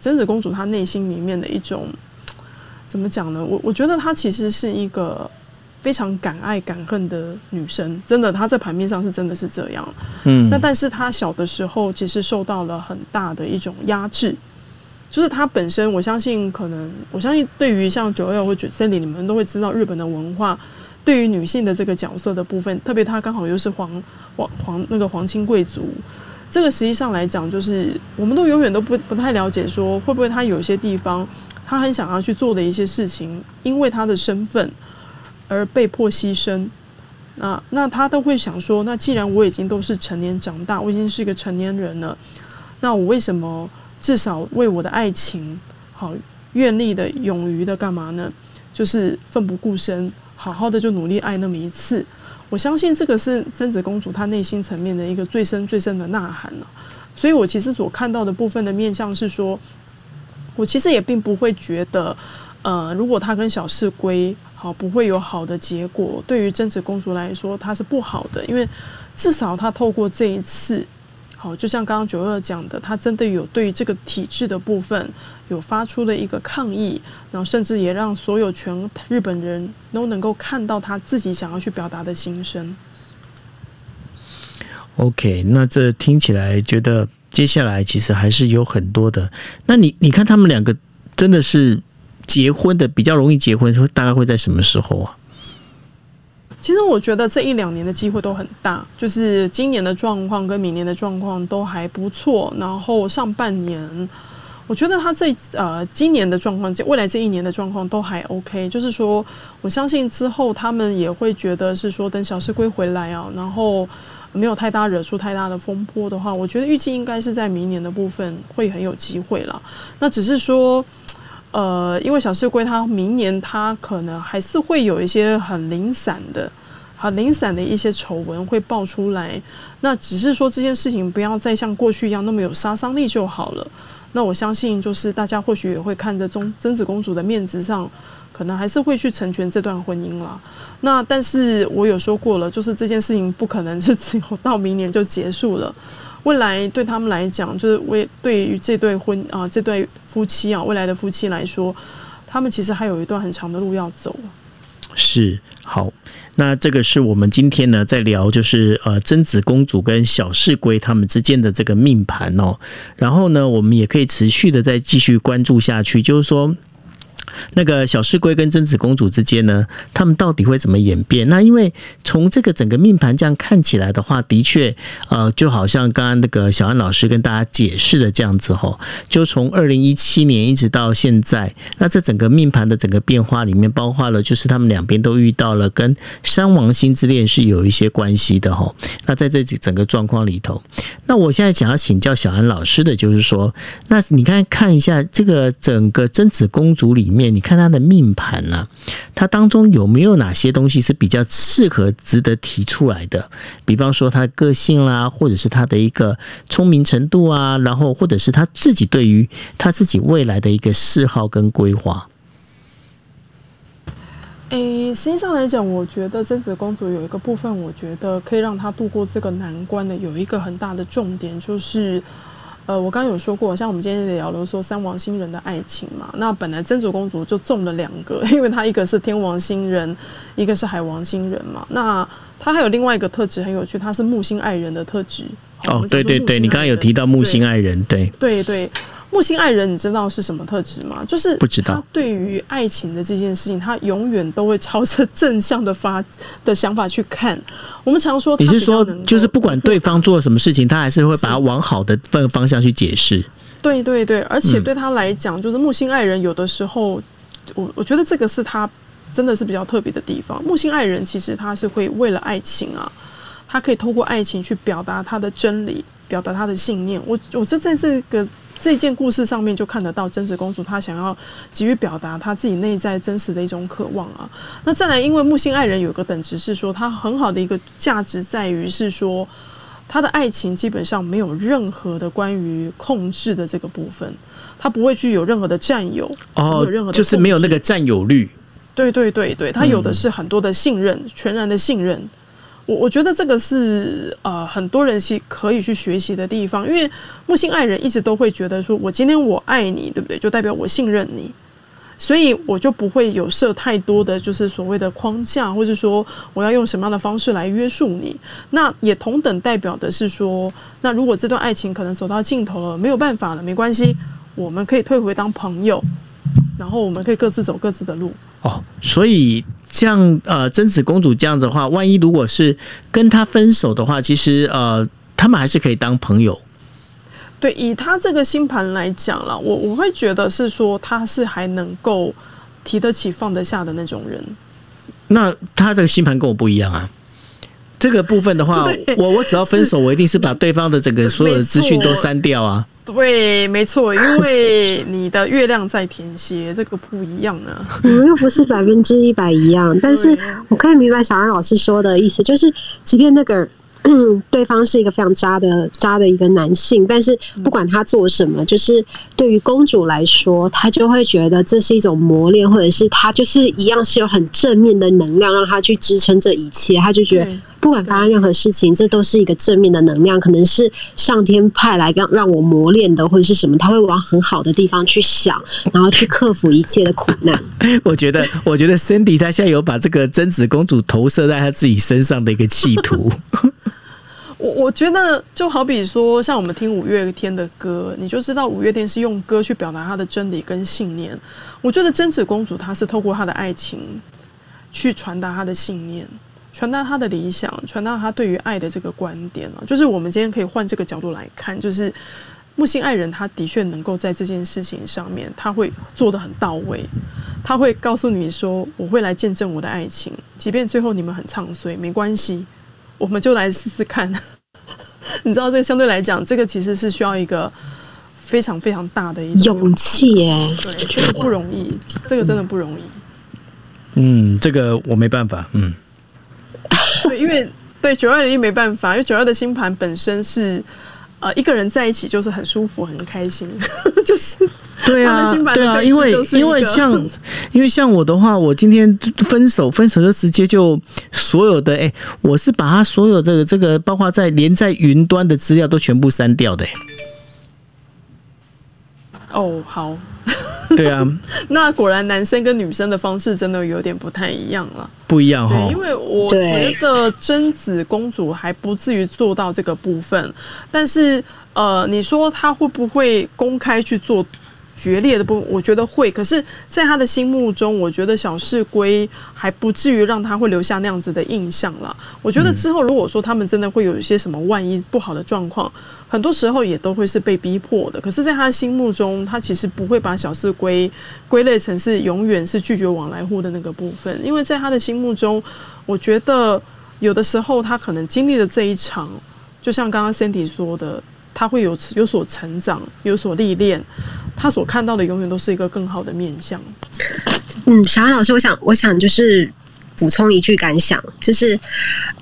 [0.00, 1.88] 贞子公主她内心里面的一种
[2.88, 3.44] 怎么讲呢？
[3.44, 5.28] 我我觉得她其实是一个
[5.82, 9.86] 非常敢爱敢恨的女生，真的，她在盘面上是真的是这样，
[10.24, 10.48] 嗯。
[10.48, 14.34] 那但是她小的时候其实受到了很大的一种压制，
[15.10, 20.56] 就是她本身，我相信可能，我相信对于像九二或者 Sandy 你们都会知道日本的文化。
[21.04, 23.90] 对于女性的这个角色的部分，特别她刚好又是皇
[24.36, 25.88] 皇皇那个皇亲贵族，
[26.50, 31.26] 这个实际上来讲，就是我们都永远都不不太了解，说会不会她有些地方，
[31.66, 34.70] 她很想要去做的一些事情，因为她的身份
[35.48, 36.66] 而被迫牺牲，
[37.36, 42.16] 那那他都会想说，那既然我已经都是成年长大，我已经是一个成年人了，
[42.80, 43.68] 那我为什么
[44.00, 45.60] 至少为我的爱情
[45.92, 46.14] 好
[46.54, 48.32] 愿力的勇于的干嘛呢？
[48.72, 50.10] 就是奋不顾身，
[50.44, 52.04] 好好的就努力爱那么一次。
[52.50, 56.66] 我相信这个是贞子公主她内心层面的一个最深最深的呐喊了。
[57.16, 59.58] 所以我其实所看到的部分的面向是说，
[60.54, 62.14] 我其实也并不会觉得，
[62.60, 68.68] 呃，如果她跟小室圭好不会有好的结果，对于贞子公主来说，她是不好的，因为
[69.16, 70.86] 至少她透过这一次。
[71.44, 75.10] 好，就像刚刚九二讲的，他真的有对于这个体制的部分
[75.48, 76.98] 有发出了一个抗议，
[77.30, 82.74] 然后甚至也让所有全日本人都能够看到他自己想要去表达的心声。
[84.96, 89.30] OK，那这听起来觉得接下来其实还是有很多的。
[89.66, 90.74] 那你你看他们两个
[91.14, 91.82] 真的是
[92.26, 95.18] 结婚的比较容易结婚，大概会在什么时候啊？
[96.64, 102.50] 其实我觉得这一两年的机会都很大，就是今年的状况跟明年的状况都还不错。
[102.58, 104.08] 然后上半年，
[104.66, 108.66] 我觉得他这呃今年的状况，未来这一年的状况都还 OK。
[108.70, 109.22] 就是说，
[109.60, 113.86] 我相信之后他们也会觉得是说，等小师归回来啊，然后
[114.32, 119.60] 没有太大惹出太大的风波的话，我觉得预计应该是在明年的部分会很有机会了。
[119.98, 120.82] 那只是说。
[121.54, 126.50] 呃，因为小室圭他明年他可能还是会有一些很零散的、
[126.96, 129.40] 很零散的一些丑闻会爆出来。
[129.80, 133.64] 那只是说这件事情不要再像过去一样那么有杀伤力就好了。
[134.14, 137.88] 那我相信就是大家或许也会看着中真子公主的面子上，
[138.32, 140.40] 可能还是会去成全这段婚姻了。
[140.82, 145.72] 那但是我有说过了，就是这件事情不可能是只有到明年就结束了。
[146.24, 151.74] 未来对他们来讲，就是为对于这对婚啊、这对夫妻啊，未来的夫妻来说，
[152.26, 154.14] 他们其实还有一段很长的路要走。
[154.94, 155.92] 是，好，
[156.34, 162.58] 那这个是我们今天呢在聊，就是呃贞子公主跟小室圭他们之间的这个命盘哦。
[162.96, 166.54] 然后呢，我们也可以持续的再继续关注下去，就是说。
[167.54, 171.28] 那个小室圭跟贞子公主之间呢，他们到底会怎么演变？
[171.28, 171.72] 那因为
[172.04, 174.74] 从这个整个命盘这样看起来的话，的确，
[175.08, 188.74] 呃，就好像刚刚那个小安老师跟大家解释的这样子吼，就从二零一七年一直到现在，那这整个命盘的整个变化里面，包括了就是他们两边都遇到了跟山王星之恋是有一些关系的吼。
[189.06, 190.62] 那在这整个状况里头，
[191.06, 193.54] 那我现在想要请教小安老师的就是说，
[193.88, 197.23] 那你看看一下这个整个贞子公主里面。
[197.30, 198.68] 你看他的命盘呢，
[199.14, 203.30] 他当中有没有哪些东西是比较适合、值得提出来的？
[203.64, 206.18] 比方说他的个性啦，或者是他的一个
[206.48, 212.08] 聪明程度啊，然后或者是他自己对于他自己未来的一个嗜好跟规划。
[214.50, 222.02] 诶，实际上来讲，我觉得贞子公主有一个部分，我觉得可以让她度过这个难关的，有一个很大的重点就是。
[222.66, 229.96] 呃，我刚刚有说过，像我们今天聊了说三王星人的爱情嘛，那本来真祖公主就中了两个， 因为她一个是天王星人，
[230.34, 231.66] 一个是海王星人嘛。
[231.70, 232.06] 那
[232.38, 235.24] 她还有另外一个特质很有趣，她是木星爱人的特质。
[235.66, 238.70] 哦，对对对，你刚刚有提到木星爱人，对对对。
[239.14, 241.04] 木星爱人，你知道是什么特质吗？
[241.06, 241.74] 就是不知道。
[241.74, 246.04] 他对于爱情的这件事情，他永远都会朝着正向的发
[246.44, 247.40] 的想法去看。
[247.84, 253.24] 我们常说，你是说，就是不管对方做什么事情，他还是会把它往好的方方向去解释。
[253.62, 257.00] 对对对，而且对他来讲，就是木星爱人有的时候，
[257.54, 258.68] 我我觉得这个是他
[259.12, 260.42] 真的是比较特别的地方。
[260.42, 262.90] 木星爱人其实他是会为了爱情啊，
[263.46, 267.00] 他可以透过爱情去表达他的真理，表达他的信念。
[267.06, 268.26] 我我就在这个。
[268.64, 271.14] 这件故事上面就看得到真子公主她想要
[271.52, 274.26] 急于表达她自己内在真实的一种渴望啊。
[274.64, 279.28] 那再来，因为木星爱人有个等值是说，他很好的一个价值在于是说，
[279.86, 284.10] 他的爱情基本上没有任何的关于控制的这个部分，
[284.58, 288.30] 他不会去有任何的占有哦，有任何的就是没有那个占有率。
[288.74, 292.02] 对对对对，他有的是很多的信任，嗯、全然的信任。
[292.66, 296.90] 我我觉得这个是呃很多人是可以去学习的地方，因为
[297.26, 300.18] 木星爱人一直都会觉得说，我今天我爱你，对不对？
[300.18, 301.30] 就代表我信任你，
[301.98, 308.16] 所以我就不会有设太多的就是所谓的框架，或者说我要用什么样的方式来约束你。
[308.50, 310.50] 那也同等代表的是说，
[310.80, 313.94] 那如果这段爱情可能走到尽头了，没有办法了，没关系，
[314.34, 315.82] 我们可以退回当朋友，
[316.58, 318.10] 然后我们可以各自走各自的路。
[318.40, 319.44] 哦，所以。
[319.74, 322.56] 像呃，贞子公主这样子的话，万一如果是
[322.92, 326.40] 跟他分手的话，其实呃，他们还是可以当朋友。
[327.40, 332.14] 对，以他这个星盘来讲了，我我会觉得是说他是还能够
[332.62, 334.24] 提得起放得下的那种人。
[335.08, 336.88] 那他这个星盘跟我不一样啊。
[337.84, 338.64] 这个部分的话，
[338.96, 342.64] 我我只要分手，我一定是把对方的整个所有的资讯都删掉啊。
[342.86, 347.60] 对，没错，因为你的月亮在天蝎，这个不一样啊。
[347.82, 350.18] 我们又不是百分之一百一样，但是
[350.48, 352.50] 我可以明白小安老师说的意思，就是
[352.84, 353.46] 即便那个。
[353.84, 367.30] 嗯， 对方是一个非常渣的渣的一个男性，但是不管他做什么，就是对于公主来说，她就会觉得这是一种磨练，或者是他就是一样是有很正面的能量让他去支撑这一切，他就觉得
[367.60, 375.40] 不管发生任何事情，这都是一个正面的能量，可能是上天派来让让我磨练的，或者是什么，他会往很好的地方去想，
[375.72, 377.38] 然后去克服一切的苦难。
[377.82, 383.12] 我觉得，我觉得 Cindy 她现在有把这个贞子公主投射在她自己身上的一个企图。
[384.44, 391.18] 我我觉得就好比说，像我们听五月天的歌，你就知道五月天是用歌去表达他的真理跟信念。
[391.62, 393.80] 我觉得贞子公主她是透过她的爱情
[394.70, 396.06] 去传达她的信念，
[396.52, 399.64] 传达她的理想，传达她对于爱的这个观点啊。
[399.66, 401.90] 就是我们今天可以换这个角度来看，就是
[402.54, 406.84] 木星爱人他的确能够在这件事情上面，他会做得很到位，
[407.42, 412.44] 他会告诉你说，我会来见证我的爱情，即便最后你们很唱衰，没关系。
[412.96, 414.10] 我们就来试试看，
[415.24, 417.50] 你知道，这个相对来讲，这个其实是需要一个
[418.24, 420.48] 非常非常大的一种勇气耶。
[420.62, 421.70] 对，这个不容易，
[422.08, 422.82] 这个真的不容易。
[423.94, 425.46] 嗯，这个我没办法。
[425.52, 425.72] 嗯，
[427.04, 427.48] 对，因为
[427.80, 430.62] 对九二零一没办法，因为九二的星盘本身是
[431.20, 433.48] 呃一个人在一起就是很舒服、很开心，
[434.04, 434.48] 就是。
[434.84, 436.92] 对啊，对啊，因为因为像
[437.52, 438.98] 因为像我的话，我今天
[439.28, 440.78] 分手，分手就直接就
[441.12, 441.90] 所有的哎，
[442.20, 446.66] 我是把他所有的这个，包括在连在云端的资料都全部删掉的。
[449.32, 449.96] 哦，好，
[450.76, 451.06] 对啊，
[451.48, 455.68] 那果然男生跟女生的方式真的有点不太一样了，不一样哈。
[455.70, 460.34] 因为我觉得贞子公主还不至于做到这个部分，
[460.70, 461.22] 但是
[461.54, 464.24] 呃，你说他会不会公开去做？
[464.76, 466.10] 决裂的部分，我觉得会。
[466.10, 471.96] 可是，在他的心目中，我觉得小室圭还不至于让他会留下那样子的印象了。
[472.20, 475.70] 我觉得之后，如果说他们真的会有一些什么万一不好的状况，
[476.08, 478.00] 很多时候也都会是被逼迫的。
[478.00, 480.90] 可是，在他的心目中，他其实不会把小室圭
[481.28, 485.40] 归类成是永远是拒绝往来户的那个部分，因为在他的心目中，
[485.86, 486.60] 我觉得
[486.98, 489.08] 有的时候他可能经历了这一场，
[489.62, 491.00] 就像刚刚 Sandy 说的，
[491.34, 493.82] 他会有有所成长，有所历练。
[494.36, 496.60] 他所看到的永远都是一个更好的面向。
[497.66, 499.50] 嗯，小安老师，我想，我想就是
[499.96, 501.58] 补充一句感想，就是，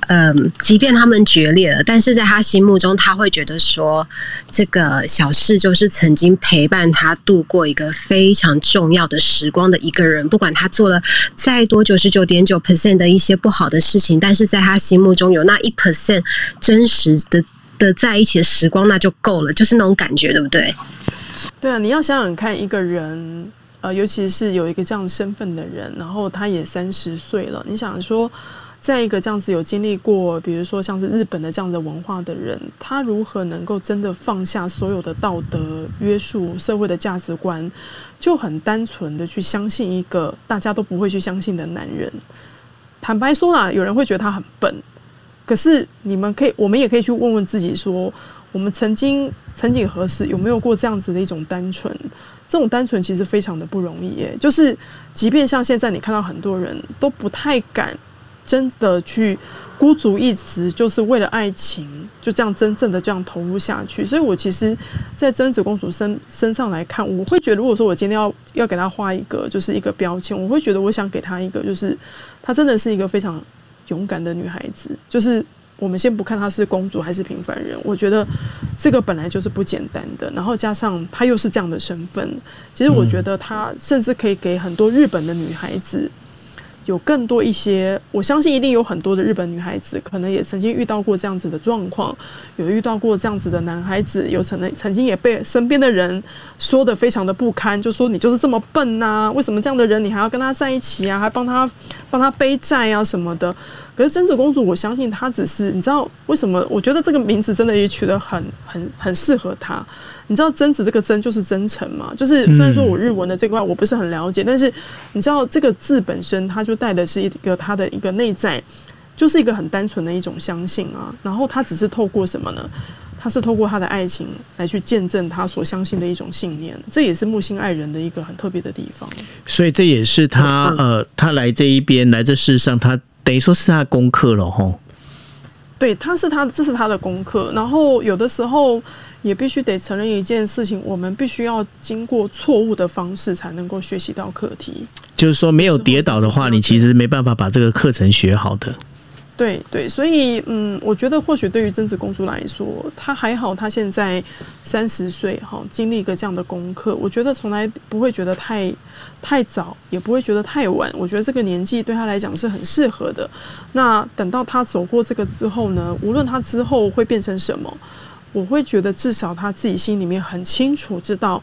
[0.09, 4.07] 嗯、即便他们决裂了，但是在他心目中，他会觉得说，
[4.51, 10.29] 这个小室就是曾经陪伴他度过一个非常重要的时光的一个人。
[10.29, 11.03] 不管他做了
[11.35, 16.23] 再多九十九点九 percent 的一些不好的事情，但是在他心目中有那一 percent
[16.61, 17.43] 真实的
[17.87, 20.75] 的在一起的时光，那就够了，就是那种感觉，对不对？
[21.61, 28.31] 对啊，你要想想看，一个人，呃，尤其是有一个这样身份的人，然后他也三十岁了，你想说，
[28.81, 37.71] 在一个这样子有经历过，比如说像是日本的这样的文化的人，他如何能够真的放下所有的道德约束、社会的价值观，
[38.19, 42.13] 就很单纯的去相信一个大家都不会去相信的男人？
[43.01, 44.75] 坦白说啦，有人会觉得他很笨，
[45.45, 48.13] 可是你们可以，我们也可以去问问自己说。
[48.53, 51.91] 我们曾经曾几何时有没有过这样子的一种单纯？
[52.47, 54.37] 这种单纯其实非常的不容易耶。
[54.39, 54.77] 就是，
[55.15, 57.97] 即便像现在你看到很多人都不太敢
[58.45, 59.39] 真的去
[59.79, 61.89] 孤注一掷，就是为了爱情
[62.21, 64.05] 就这样真正的这样投入下去。
[64.05, 64.77] 所以我其实，
[65.17, 71.97] 在贞子公主身身上来看，我会觉得，如果说我今天要要给她画一个就是一个标签，我会觉得我想给她一个，就是
[72.43, 73.43] 她真的是一个非常
[73.93, 75.45] 勇敢的女孩子，就是。
[75.79, 78.25] 我们先不看她是公主还是平凡人，我觉得
[78.79, 80.31] 这个本来就是不简单的。
[80.31, 82.23] 然后加上她又是这样的身份，
[82.73, 86.09] 其实我觉得她甚至可以给很多日本的女孩子。
[86.87, 92.17] 有更多一些，我相信一定有很多的日本女孩子，可能也曾经遇到过这样子的状况，
[92.57, 96.21] 有遇到过这样子的男孩子，有曾曾经也被身边的人
[96.59, 101.71] 说得非常的不堪，就说你就是这么笨呐、为什么这样的人你还要跟他在一起啊，还帮他
[102.11, 103.55] 帮他背债啊什么的。
[103.95, 106.67] 可是贞子公主，我相信她只是，你知道为什么？
[106.71, 109.85] 我觉得这个名字真的也取得很很很适合她。
[110.29, 112.11] 你知道“贞子”这个“贞”就是真诚嘛？
[112.17, 114.73] 就是虽然说我日文的这块我不是很了解，但是
[115.13, 118.63] 你知道这个字本身，它就带的是一个它的一个内在，
[119.15, 121.15] 就是一个很单纯的一种相信啊。
[121.23, 122.71] 然后她只是透过什么呢？
[123.23, 126.77] 他是透过他的爱情来去见证他所相信的一种信念。
[126.91, 129.09] 这也是木星爱人的一个很特别的地方。
[129.47, 134.81] 所以这也是他呃，他来这一边来这世上，他等于说是他的功课了吼。
[135.79, 137.53] 对，他是他，这是他的功课。
[137.55, 138.83] 然后有的时候
[139.23, 144.85] 也必须得承认一件事情，我们必须要经过错误的方式才能够学习到课题。
[145.17, 148.75] 就是说，没有跌倒的话，你其实没办法把这个课程学好的。
[149.35, 154.23] 对对，所以嗯，我觉得或许对于贞子公主来说，她还好，她现在
[154.63, 158.73] 三十岁哈，经历一个这样的功课，我觉得从来不会觉得太
[159.21, 160.93] 太早，也不会觉得太晚。
[160.95, 163.29] 我觉得这个年纪对她来讲是很适合的。
[163.73, 167.77] 那等到她走过这个之后呢，无论她之后会变成什么，
[168.33, 171.43] 我会觉得至少她自己心里面很清楚，知道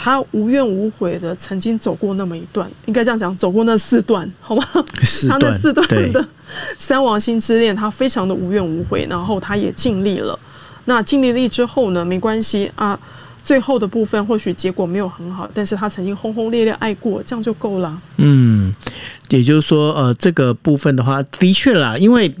[0.00, 4.64] 她无怨无悔的曾经走过那么一段，应该这样讲，走过那四段，好吗？
[5.02, 6.24] 四段，她那四段的。
[6.78, 10.38] 三王星之恋，他非常的无怨无悔，然后他也尽力了。
[10.86, 12.02] 那尽力了之后呢？
[12.04, 12.98] 没关系啊，
[13.44, 18.00] 最后的部分或许结果没有很好，但是他曾经轰轰烈烈爱过，这样就够了。
[18.16, 18.72] 嗯，
[19.28, 22.32] 也就是说，呃，这个部分的话，的确啦，因为。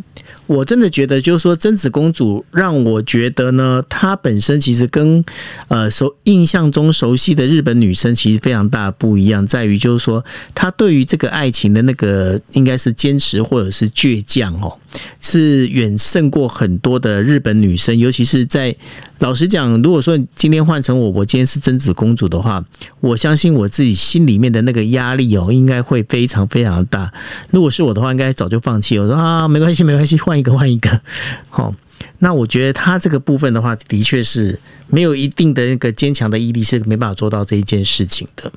[0.48, 5.24] 我真的觉得，就是说，贞子公主让我觉得呢，她本身其实跟
[5.68, 10.24] 呃熟印象中熟悉的日本女生其实非常大不一样，在于就是说，
[10.54, 14.76] 她对于这个爱情的那个应该是坚持或者是倔强哦，
[15.20, 18.74] 是远胜过很多的日本女生，尤其是在。
[19.20, 22.64] 老实讲，如果说今天换成我，我今天是贞子公主的话，
[23.00, 27.12] 我相信我自己心里面的那个压力哦，应该会非常非常大。
[27.50, 28.96] 如果是我的话，应该早就放弃。
[28.98, 31.00] 我说啊，没关系，没关系，换一个，换一个。
[31.50, 31.74] 好，
[32.20, 38.52] 那我觉得他这个部分的话，的确是没有一定的那个坚强的毅力，是没办法做到这一件事情的。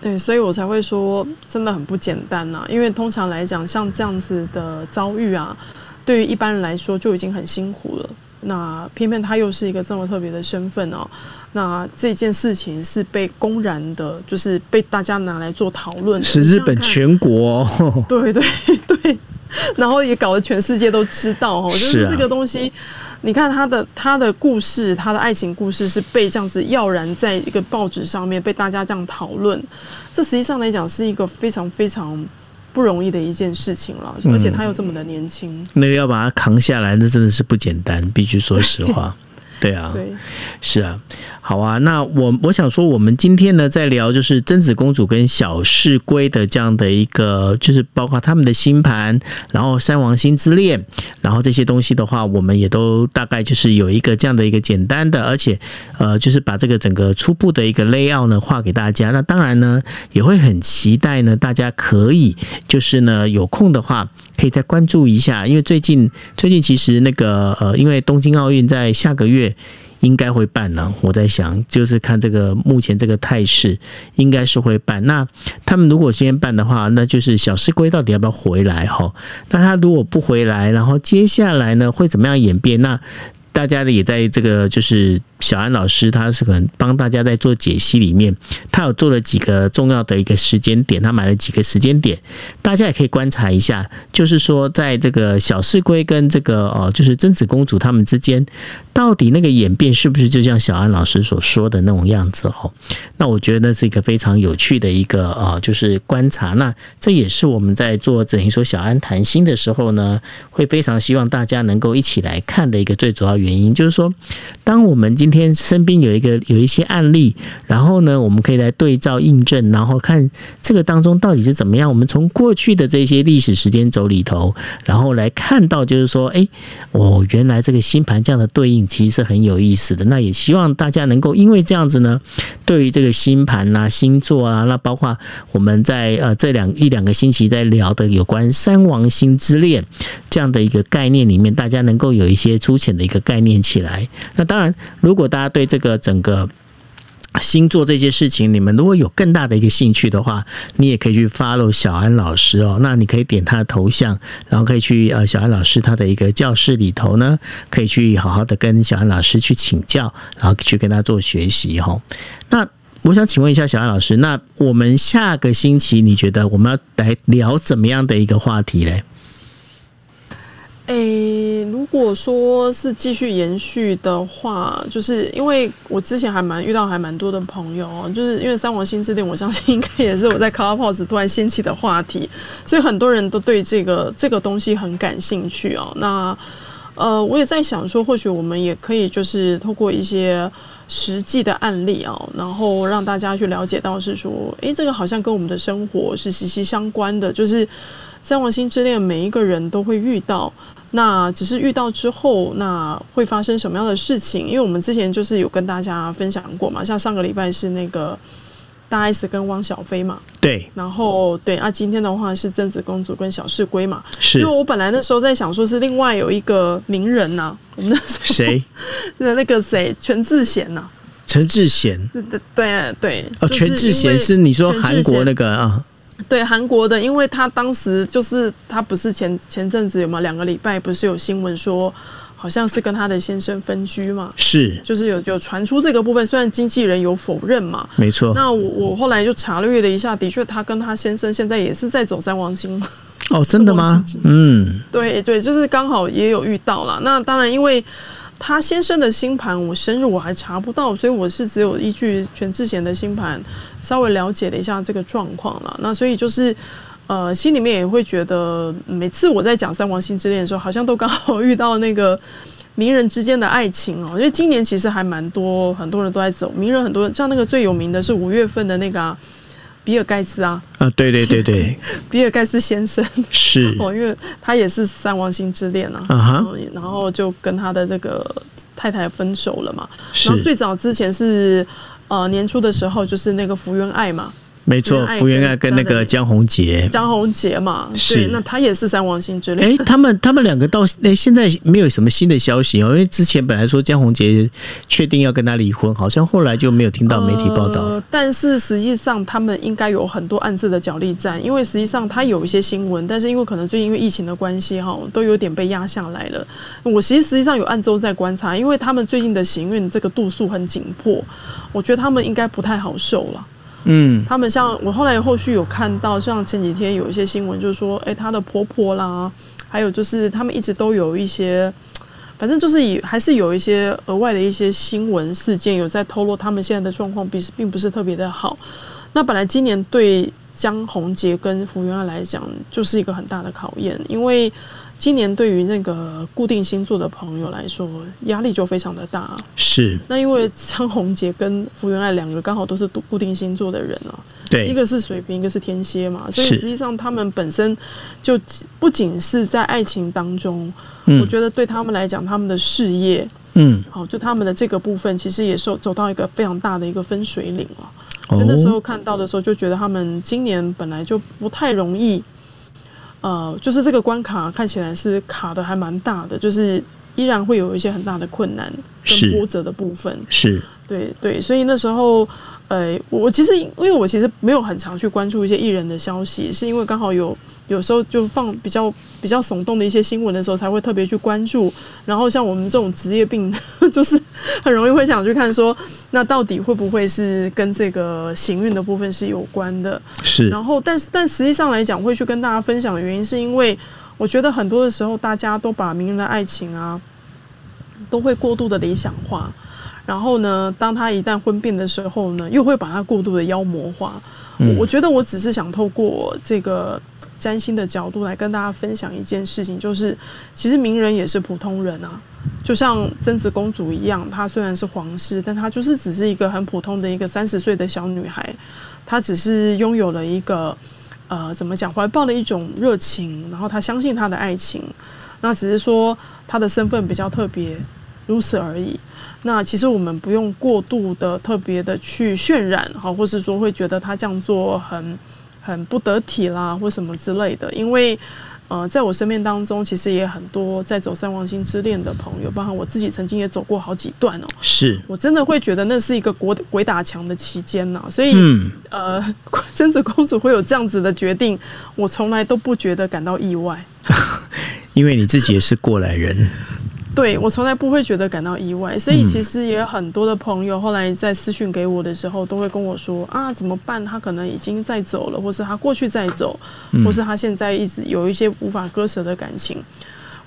[0.00, 2.64] 对，所以我才会说，真的很不简单呐。
[2.70, 5.54] 因为通常来讲，像这样子的遭遇啊，
[6.06, 8.08] 对于一般人来说就已经很辛苦了。
[8.48, 11.04] 那偏偏他又是一个这么特别的身份哦，
[11.52, 18.42] 那这件事情是被公然的，就是被大家拿来做讨论，是日本全国，哦， 对对
[18.86, 19.18] 对，
[19.76, 22.72] 然后也搞得全世界都知道哦， 就是这个东西，
[23.22, 29.60] 你看他的他的故事，他的爱情故事是被这样子耀然在一个报纸上面被大家这样讨论，
[30.12, 32.24] 这实际上来讲是一个非常非常。
[32.76, 39.16] 不容易的一件事情了，而且他又这么的年轻，嗯，那个要把他扛下来，那真的是不简单，必须说实话。
[39.58, 40.12] 对啊，对，
[40.60, 41.00] 是啊，
[41.48, 41.78] 好啊。
[41.78, 49.16] 那我我想说，我们今天呢，在聊就是贞子公主跟小室圭的这样的一个，就是包括他们的星盘，
[49.52, 50.84] 然后三王星之恋，
[51.20, 55.56] 然后这些东西的话，我们也都大概就是有一个这样的一个简单的，而且
[55.98, 59.12] 呃，就是把这个整个初步的一个 layout 呢画给大家。
[59.12, 59.80] 那当然呢，
[60.10, 62.34] 也会很期待呢，大家可以
[62.66, 64.10] 就是呢有空的话。
[64.38, 69.56] 可以再关注一下，因为最近最近其实那个呃，因为东京奥运在下个月
[70.06, 70.94] 应该会办呢。
[71.02, 73.78] 我在想，就是看这个目前这个态势，
[74.14, 75.04] 应该是会办。
[75.04, 75.26] 那
[75.66, 79.12] 他们如果先办的话，那就是小室圭到底要不要回来哈？
[79.50, 82.80] 那他如果不回来，然后接下来呢会怎么样演变？
[82.80, 82.98] 那
[83.52, 85.20] 大家的也在这个就是。
[85.40, 88.34] 小安老师他是可能帮大家在做解析，里面
[88.72, 92.18] 他有做了几个重要的一个时间点，他买了几个时间点，
[92.62, 98.44] 大家也可以观察一下，就是说在这个小室圭跟这个哦，就是贞子公主他们之间，
[98.94, 102.72] 到底那个演变是不是就像小安老师所说的那种样子哦？
[103.18, 106.54] 那我觉得那是一个非常有趣的一个啊，就是观察。
[106.54, 110.20] 那这也是我们在做等于说小安谈心的时候呢，
[110.50, 114.12] 会非常希望大家能够一起来看的一个最主要原因，就是说
[114.64, 115.25] 当我们今。
[115.26, 117.34] 今天身边有一个有一些案例，
[117.66, 120.30] 然后呢，我们可以来对照印证，然后看
[120.62, 121.88] 这个当中到底是怎么样。
[121.88, 124.54] 我们从过去的这些历史时间轴里头，
[124.84, 126.46] 然后来看到，就是说，哎，
[126.92, 130.04] 哦，原来这个星盘这样的对应其实是很有意思的。
[130.04, 132.20] 那也希望大家能够因为这样子呢，
[132.64, 135.18] 对于这个星盘啊、星座啊，那包括
[135.50, 139.84] 我们在呃这两一两个星期在聊的有关三王星之恋
[140.30, 144.08] 这样的一个概念里面，大家能够有一些粗浅的一个概念起来。
[144.36, 146.46] 那当然，如如果大家对这个整个
[147.40, 150.44] 星座这些事情，你们如果有更大的一个兴趣的话，
[150.76, 152.78] 你也可以去 follow 小安老师哦。
[152.82, 154.18] 那你可以点他的头像，
[154.50, 157.38] 然后可以去呃小安老师他的一个教室里头呢，
[157.70, 161.98] 可以去好好的跟小安老师去请教，然后去跟他做学习哈。
[162.50, 162.68] 那
[163.00, 169.02] 我想请问一下小安老师，那我们下个星期你觉得我们要来聊怎么样的一个话题嘞？
[170.86, 182.30] 诶、如果说是继续延续的话，就是因为我之前还蛮遇到还蛮多的朋友哦，就是因为三王星之恋，我相信应该也是我在 Clubhouse 突然掀起的话题，
[182.64, 185.92] 所以很多人都对这个这个东西很感兴趣哦。
[185.96, 186.38] 那
[186.94, 190.48] 呃，我也在想说，或许我们也可以就是透过一些
[190.88, 197.68] 实际的案例哦，然后让大家去了解到是说，诶，这个好像跟我们的生活是息息相关的，就是
[198.22, 200.52] 三王星之恋，每一个人都会遇到。
[200.92, 204.46] 那只是遇到之后，那会发生什么样的事情？
[204.46, 208.18] 因为我们之前就是有跟大家分享过嘛，像上个礼拜是那个
[208.88, 214.38] 大 S 跟汪小菲嘛，对，然后对，啊，今天的话是贞子公主跟小室圭嘛，是。
[214.38, 218.62] 因为我本来那时候在想说是另外有一个名人呐、啊，我们那时候谁？
[219.18, 220.84] 那 那个谁，全智贤呐，
[221.26, 225.84] 全智贤，对对对对，哦，全智贤是你说韩国那个啊。
[226.28, 230.20] 对韩国的，因为他当时就是他不是前前阵子有吗？
[230.20, 231.92] 两个礼拜不是有新闻说，
[232.34, 234.30] 好像是跟他的先生分居嘛？
[234.36, 238.32] 是，就是有有传出这个部分，虽然经纪人有否认嘛，没错。
[238.34, 242.82] 那我我后来就查了一下，的确他跟他先生现在也是在走三王星。
[243.30, 244.04] 哦， 真的吗？
[244.24, 246.98] 嗯，对对，就是刚好也有遇到了。
[247.02, 247.84] 那当然，因为。
[248.38, 253.40] 他先生的星盘，我生日我还查不到，所以我是只有依据全智贤的星盘
[253.86, 255.78] 稍微了解了一下这个状况了。
[255.80, 256.54] 那所以就是，
[257.06, 262.18] 呃，心里面也会觉得，每次我在讲三王星之恋的时候，好像都刚好遇到那个
[262.74, 264.10] 名人之间的爱情哦。
[264.16, 269.16] 因为今年其实还蛮多，很多人都在走名人，很多像那个最有名的是五月份的那个、啊。
[269.86, 271.78] 比尔盖茨啊，啊，对对对对，
[272.10, 274.12] 比尔盖茨先生是 哦，因为
[274.42, 276.58] 他也是三王星之恋啊，uh huh.
[276.74, 278.26] 然后就跟他的这个
[278.74, 279.88] 太太分手了嘛，
[280.24, 281.64] 然后最早之前是
[282.08, 284.32] 呃年初的时候，就是那个福原爱嘛。
[284.68, 289.70] 没错，福原爱跟那个江宏杰，江宏杰嘛，是那他也是三王星之恋。
[289.70, 294.50] 哎，他们他们两个到哎现在没有什么新的消息哦，因为之前本来说江宏杰
[294.88, 297.80] 确定要跟他离婚，好像后来就没有听到媒体报道。
[297.82, 306.44] 呃，但是实际上他们应该有很多暗自的角力战，因为实际上他有一些新闻，但是因为可能最近因为疫情的关系哈，都有点被压下来了。
[306.82, 311.24] 我其实实际上有暗中在观察，因为他们最近的行运这个度数很紧迫，
[311.70, 313.46] 我觉得他们应该不太好受了。
[313.86, 319.30] 嗯，他们像我后来后续有看到，像前几天有一些新闻，就是说，哎，她的婆婆啦，
[319.68, 321.72] 还有就是他们一直都有一些，
[322.36, 328.58] 反正就是以还是有一些额外的一些新闻事件有在透露，他们现在的状况并并不是特别的好。
[329.12, 334.52] 那本来今年对江宏杰跟福原爱来讲，就是一个很大的考验，因为。
[334.98, 337.88] 今年对于那个固定星座的朋友来说，
[338.22, 339.36] 压力就非常的大。
[339.54, 339.98] 是。
[340.08, 344.18] 那因为张宏杰跟福原爱两个刚好都是固定星座的人啊。
[344.48, 344.66] 对。
[344.66, 347.76] 一个是水瓶，一个是天蝎嘛，所以实际上他们本身
[348.22, 348.40] 就
[348.80, 350.72] 不仅是在爱情当中，
[351.04, 357.90] 嗯、我觉得对他们来讲，他们的事业，嗯，好，就他们的这个部分，其实也是走到一个非常大的一个分水岭了。
[358.28, 358.42] 哦。
[358.48, 362.22] 那时候看到的时候，就觉得他们今年本来就不太容易。
[363.20, 366.82] 呃，就是这个关卡看起来是卡的还蛮大的，就是
[367.14, 368.72] 依然会有一些很大的困难
[369.04, 370.16] 跟波折的部分。
[370.28, 372.28] 是，是对对，所以那时候。
[372.68, 377.28] 呃，我其实因为我其实没有很常去关注一些艺人的消息，是因为刚好有
[377.68, 381.72] 有时候就放比较比较耸动的一些新闻的时候，才会特别去关注。
[382.04, 383.52] 然后像我们这种职业病，
[383.92, 384.20] 就是
[384.62, 385.76] 很容易会想去看说，
[386.10, 390.00] 那到底会不会是跟这个行运的部分是有关的？
[390.22, 390.48] 是。
[390.48, 393.76] 然后，但是但实际上来讲，会去跟大家分享的原因，是因为
[394.16, 397.00] 我觉得很多的时候，大家都把名人的爱情啊，
[398.08, 399.52] 都会过度的理想化。
[400.06, 404.12] 然后呢，当他一旦婚变的时候呢，又会把他过度的妖魔化。
[404.58, 406.98] 嗯、我觉得我只是想透过这个
[407.38, 410.16] 占星的角度来跟大家分享一件事情，就是
[410.54, 412.20] 其实名人也是普通人啊，
[412.64, 418.54] 就像真子公主一样，她虽然是皇室，但她就是只是一个很普通的一个三十岁的小女孩，
[419.04, 420.76] 她只是拥有了一个
[421.28, 424.82] 呃，怎么讲，怀抱了一种热情，然后她相信她的爱情，
[425.40, 426.16] 那只是说
[426.46, 427.76] 她的身份比较特别，
[428.26, 428.98] 如此而已。
[429.42, 435.16] 那其实我们不用过度的特别的去渲染哈，或是说会觉得她这样做很
[435.66, 437.72] 很不得体啦，或什么之类的。
[437.74, 438.16] 因为
[438.68, 444.46] 呃，在我生命当中，其实也很多在走三王星之恋的朋友，包含我自己曾经也走过好几段哦。
[444.60, 448.04] 是我真的会觉得那是一个鬼鬼打墙的期间呐。
[448.10, 449.34] 所以，嗯、呃，
[449.74, 451.58] 贞子公主会有这样子的决定，
[451.94, 453.84] 我从来都不觉得感到意外，
[454.94, 456.48] 因为你自己也是过来人。
[457.16, 464.04] 对，我从来不会觉得感到意外，所以其实也有很多的朋友后来在私讯给我的时候，都会跟我说啊，怎么办？
[464.04, 466.60] 他可能已经在走了，或是他过去在走，
[467.02, 469.82] 或是他现在一直有一些无法割舍的感情。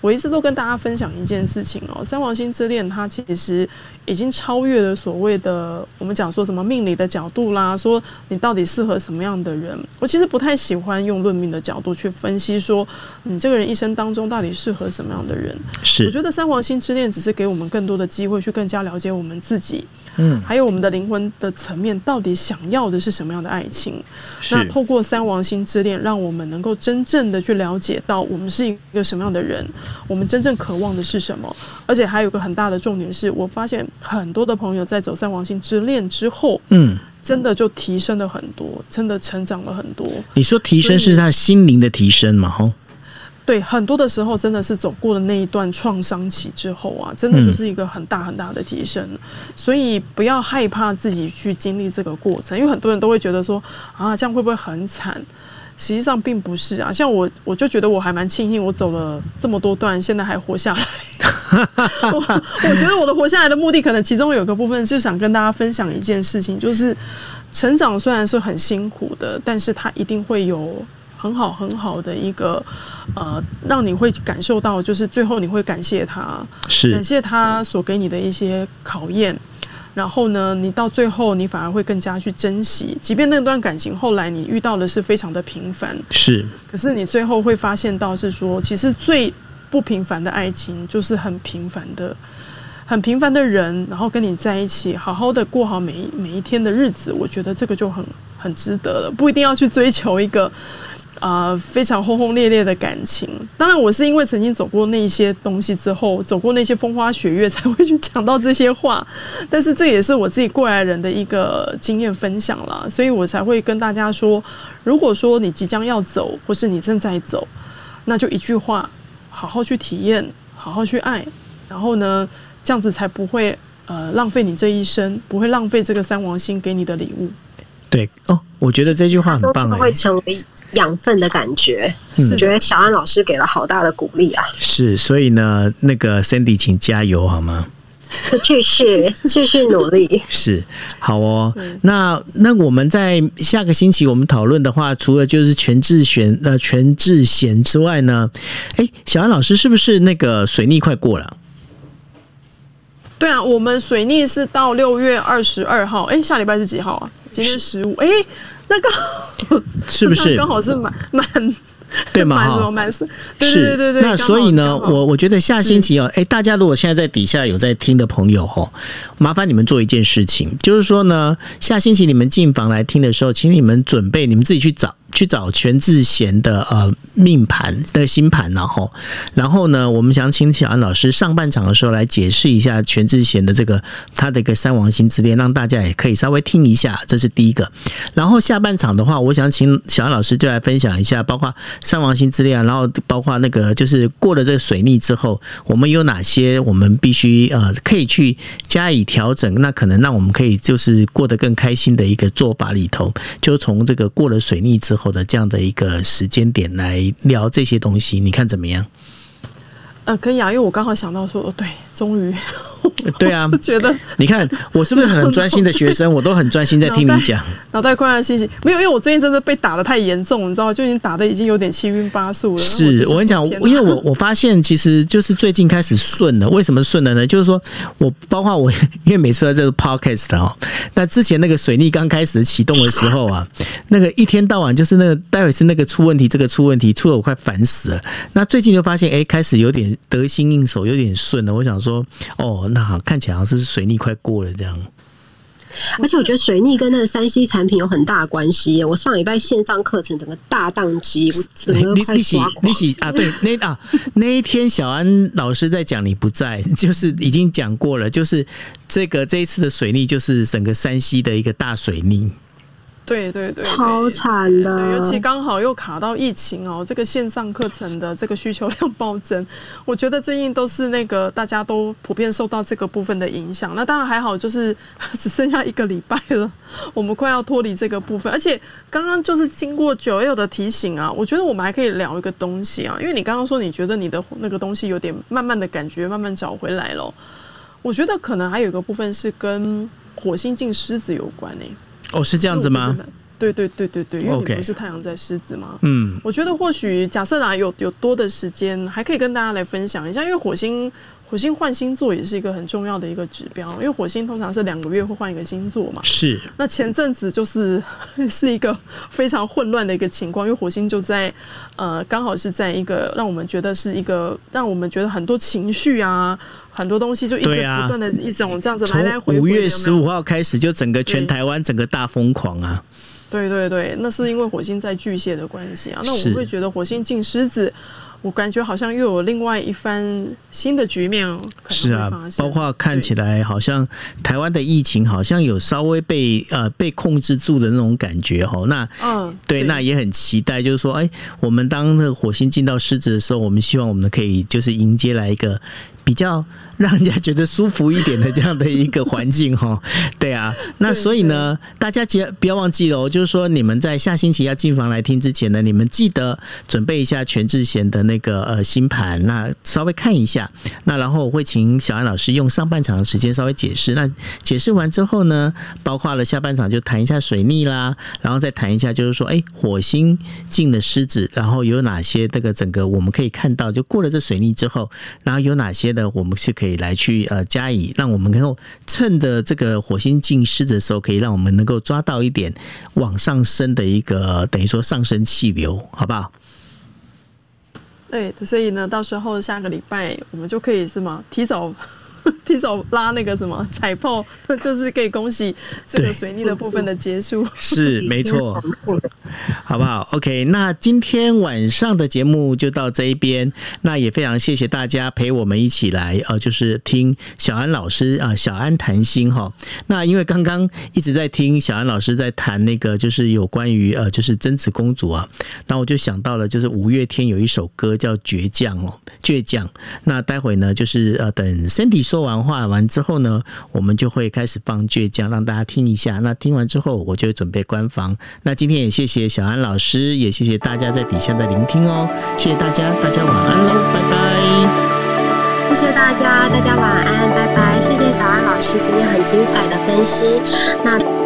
[0.01, 3.67] 我一直都跟大家分享一件事情哦，三王星之恋，它其实
[4.05, 9.77] 已经超越了所谓的我们讲说什么命理的角度啦，说你到底适合什么样的人。
[9.99, 12.87] 我其实不太喜欢用论命的角度去分析说
[13.23, 15.53] 你这个人一生当中到底适合什么样的人。
[15.83, 19.85] 是，我觉得三王星之恋只是给我们更多的机会去更加了解我们自己，
[20.19, 24.03] 嗯，还有我们的灵魂的层面到底想要的是什么样的爱情？
[24.51, 29.65] 那透过三王星之恋，让我们能够真正的去了解到我们是一个什么样的人，
[30.07, 31.55] 我们真正渴望的是什么？
[31.85, 40.05] 而且还有个很大的重点是，我发现很多的朋友在走三王星之恋之后，嗯，真的就提升了很多，真的成长了很多。
[40.33, 42.49] 你说提升是他心灵的提升吗？
[42.49, 42.71] 哈。
[43.49, 49.03] 对，很多的时候真的是走过了那一段创伤期之后啊，真的就是一个很大很大的提升。
[49.55, 53.59] 所以不要害怕自己去经历这个过程，因为很多人都会觉得说
[53.97, 55.19] 啊，这样会不会很惨？
[55.79, 56.93] 实际上并不是啊。
[56.93, 60.83] 像我，我就觉得我还蛮庆幸，我走了这么多段，现在还活下来。
[62.11, 62.19] 我
[62.69, 66.95] 我觉得我的活下来的目的，可能其中有个部分是想跟大家分享一件事情，就是
[67.51, 70.85] 成长虽然是很辛苦的，但是它一定会有。
[71.21, 72.63] 很好很好的一个
[73.13, 76.39] 呃，让你会感受到，就是最后你会感谢他，
[76.69, 79.37] 是感谢他所给你的一些考验，
[79.93, 89.33] 然后呢，你到最后你反而会更加去珍惜，即便那段感情后来你遇到的是非常的平凡，是，可是你最后会发现到是说，其实最
[89.69, 92.15] 不平凡的爱情就是很平凡的、
[92.85, 98.05] 很平凡的人，然后跟你在一起，好好的过好每一每一天的日子，我觉得这个就很
[98.37, 100.49] 很值得了，不一定要去追求一个。
[101.19, 103.29] 啊、呃，非常轰轰烈烈的感情。
[103.57, 109.05] 当然，我是因为曾经走过那些东西之后，走过那些风花雪月， 才会去讲到这些话。
[109.49, 114.41] 但是，这也是我自己过来人的一个经验分享啦，所以我才会跟大家说：
[114.83, 117.45] 如果说你即将要走，或是你正在走，
[118.05, 118.89] 那就一句话，
[119.29, 121.25] 好好去体验，好好去爱，
[121.67, 122.27] 然后呢，
[122.63, 123.57] 这样子才不会
[123.87, 127.29] 呃浪费你这一生，不会浪费这个三王星给你的礼物。
[127.89, 130.41] 对哦，我觉得这句话很棒，会成为。
[130.73, 131.93] 养分的感觉，
[132.31, 134.43] 我觉得小安老师给了好大的鼓励啊！
[134.55, 137.65] 是，所以呢，那个 Sandy，请加油好吗？
[138.43, 140.21] 继续，继续努力。
[140.29, 140.63] 是，
[140.97, 141.53] 好哦。
[141.81, 148.29] 那那我们在下个星期我们讨论的话，除了就是全智贤呃全智贤之外呢，
[148.77, 151.37] 哎，小安老师是不是那个水逆快过了？
[153.19, 156.05] 对啊，我们水逆是到六月二十二号。
[156.05, 157.11] 哎，下礼拜是几号啊？
[157.31, 157.95] 今天十五。
[157.95, 158.07] 哎。
[158.71, 161.25] 那刚好是不是刚好是满满
[162.13, 162.37] 对吗？
[162.59, 163.07] 哈，满是，
[163.39, 164.01] 是对对对。
[164.03, 168.71] 那所以呢，我我觉得下星期哦，哎，大家如果现在在底下有在听的朋友哦，
[169.17, 174.95] 麻烦你们做一件事情，就是说呢，下星期你们进房来听的时候，请你们准备，你们自己去找。
[175.11, 178.91] 去找全智贤的呃命盘的星盘，然后，
[179.33, 183.83] 然后呢，我们想请小安老师上半场的时候来解释一下全智贤的这个
[184.15, 187.69] 他的一个三王星之恋，让大家也可以稍微听一下，这是第一个。
[188.13, 198.37] 然后下半场的话，我想请小安老师就来分享一下，包括三王星之恋，然后包括那个就是过了这个水逆之后，我们有哪些我们必须呃可以去
[198.67, 204.98] 加以调整，那可能让我们可以就是过得更开心的一个做法里头，就从这个过了水逆之后。
[204.99, 208.85] 或者这样的一个时间点来聊这些东西，你看怎么样？
[210.05, 212.35] 呃，可以啊，因为我刚好想到说，哦，对，终于，
[213.17, 216.11] 对啊，觉得你看我是不是很专心的学生？
[216.11, 218.47] 我都很专心在听你讲，脑袋快要清醒。
[218.63, 222.61] 没有，因为我最近真的被打的太严重，你知道，就已经打的已经有点七晕八素了。
[222.61, 226.47] 是我，我跟你讲，因为我我发现其实就是最近开始顺了。
[226.49, 227.25] 为什么顺了呢？
[227.25, 227.61] 就是说
[227.97, 228.71] 我包括我，
[229.05, 230.55] 因为每次在这个 podcast 哦，
[230.93, 233.47] 那之前那个水逆刚开始启动的时候啊，
[233.87, 238.01] 那个一天到晚就是那个待会是那个出问题，这个出问题，出得我快烦死了。
[238.33, 239.97] 那最近就发现，哎，开始有点。
[240.07, 241.53] 得心应手，有点顺了。
[241.53, 242.05] 我想说，
[242.37, 244.79] 哦，那好，看起来好像是水逆快过了这样。
[245.99, 248.83] 而且我觉得水逆跟那个三 C 产品有很大的关系。
[248.83, 252.53] 我上礼拜线上课程整个大宕机，我整个快抓狂。
[252.63, 253.79] 你你啊，对，那啊
[254.15, 258.43] 那一天小安老师在讲，你不在，就是已经讲过了，就是
[258.87, 262.31] 这个这一次的水逆，就是整个山西的一个大水逆。
[263.09, 269.45] 对对对，超惨的，尤其刚好又卡到疫情哦，这个线上课程的这个需求量暴增，
[269.83, 273.75] 我觉得最近都是那个大家都普遍受到这个部分的影响。
[273.75, 274.75] 那当然还好，就是
[275.19, 276.49] 只剩下一个礼拜了，
[276.93, 278.31] 我们快要脱离这个部分。
[278.31, 287.11] 而且刚刚就是经过九六的提醒啊，我觉得我们还可以聊一个东西啊，因为你刚刚说你觉得你的那个东西有点慢慢的感觉慢慢找回来了，
[287.81, 291.71] 我觉得可能还有一个部分是跟火星进狮子有关呢、欸。
[292.11, 292.95] 哦，是这样子吗？
[293.37, 295.79] 对对对对对，因为你不是太阳在狮子吗？
[295.83, 300.91] 嗯，我觉得或许假设啊，有有多的时间，还可以跟大家来分享一下，因为火星
[301.29, 306.01] 火星换星座也是一个很重要的一个指标，因为火星通常是两个月会换一个星座嘛。
[306.03, 306.39] 是。
[306.57, 307.81] 那前阵子就是
[308.27, 308.75] 是一个
[309.11, 311.31] 非常混乱的一个情况，因为火星就在
[311.75, 316.37] 呃刚好是在一个让我们觉得是一个让我们觉得很多情绪啊，
[316.71, 319.39] 很多东西就一直不断的一种这样子来来回回。
[319.39, 322.83] 五月十五号开始就整个全台湾整个大疯狂啊。
[323.29, 326.01] 对对对，那是因为火星在巨蟹的关系啊。
[326.03, 327.71] 那我会觉得火星进狮子。
[328.21, 330.03] 我感觉好像又有另外一番
[330.51, 331.41] 新的局面哦。
[331.69, 333.87] 是啊，包括看起来好像
[334.21, 338.65] 台湾的疫情好像有稍微被呃被控制住的那种感觉哈。
[338.67, 341.09] 那嗯，对，那也很期待，就是说，哎，
[341.39, 345.59] 我们当那个火星进到狮子的时候，我们希望我们可以就是迎接来一个
[346.09, 346.43] 比较。
[346.79, 349.77] 让人家觉得舒服一点的这样的一个环境哈，
[350.17, 356.39] 对啊，那所以呢，大家记不要忘记了，就是说你们在下星期要进房来听之前呢，你们记得
[356.69, 360.49] 准备一下全智贤的那个呃星盘，那稍微看一下，
[360.85, 364.09] 那然后我会请小安老师用上半场的时间稍微解释，那
[364.41, 365.53] 解释完之后呢，
[365.83, 374.89] 包括了下半场就谈一下水逆啦，然后再谈一下就是说，哎，火星进的狮子，然后有哪些这个整个我们可以看到，就过了这水逆之后，
[375.25, 376.69] 然后有哪些我们是可以。
[376.79, 378.55] 来去呃加以让我们能够
[378.87, 382.53] 趁着这个火星进狮子的时候，可以让我们能够抓到一点
[382.93, 386.31] 往上升的一个等于说上升气流，好不好？
[388.09, 391.23] 对，所以呢，到时候下个礼拜我们就可以是吗？
[391.29, 391.73] 提早。
[392.45, 394.25] 提手拉那个什么彩炮，
[394.61, 395.55] 就是可以恭喜
[395.87, 397.47] 这个水逆的部分的结束。
[397.55, 398.61] 是没错，
[399.63, 403.51] 好不好？OK，那今天晚上的节目就到这一边。
[403.81, 409.51] 那也非常谢谢大家陪我们一起来，呃，就是听小安老师啊，小安谈心哈。
[409.87, 415.27] 那因为刚刚一直在听小安老师在谈那个，就是有关于呃，就是贞子公主啊，
[415.67, 419.69] 那我就想到了，就是五月天有一首歌叫《倔强》哦，倔强。
[420.05, 423.41] 那待会呢，就是呃，等 Sandy 说完话完之后呢，
[423.71, 426.19] 我们就会开始放倔强，让大家听一下。
[426.19, 428.13] 那听完之后，我就准备关房。
[428.43, 432.09] 那今天也谢谢小安老师，也谢谢大家在底下的聆听哦。
[432.35, 435.73] 谢谢大家，大家晚安喽，拜拜。
[435.73, 437.79] 谢谢大家，大家晚安，拜拜。
[437.79, 440.41] 谢谢小安老师今天很精彩的分析。
[440.83, 441.18] 那。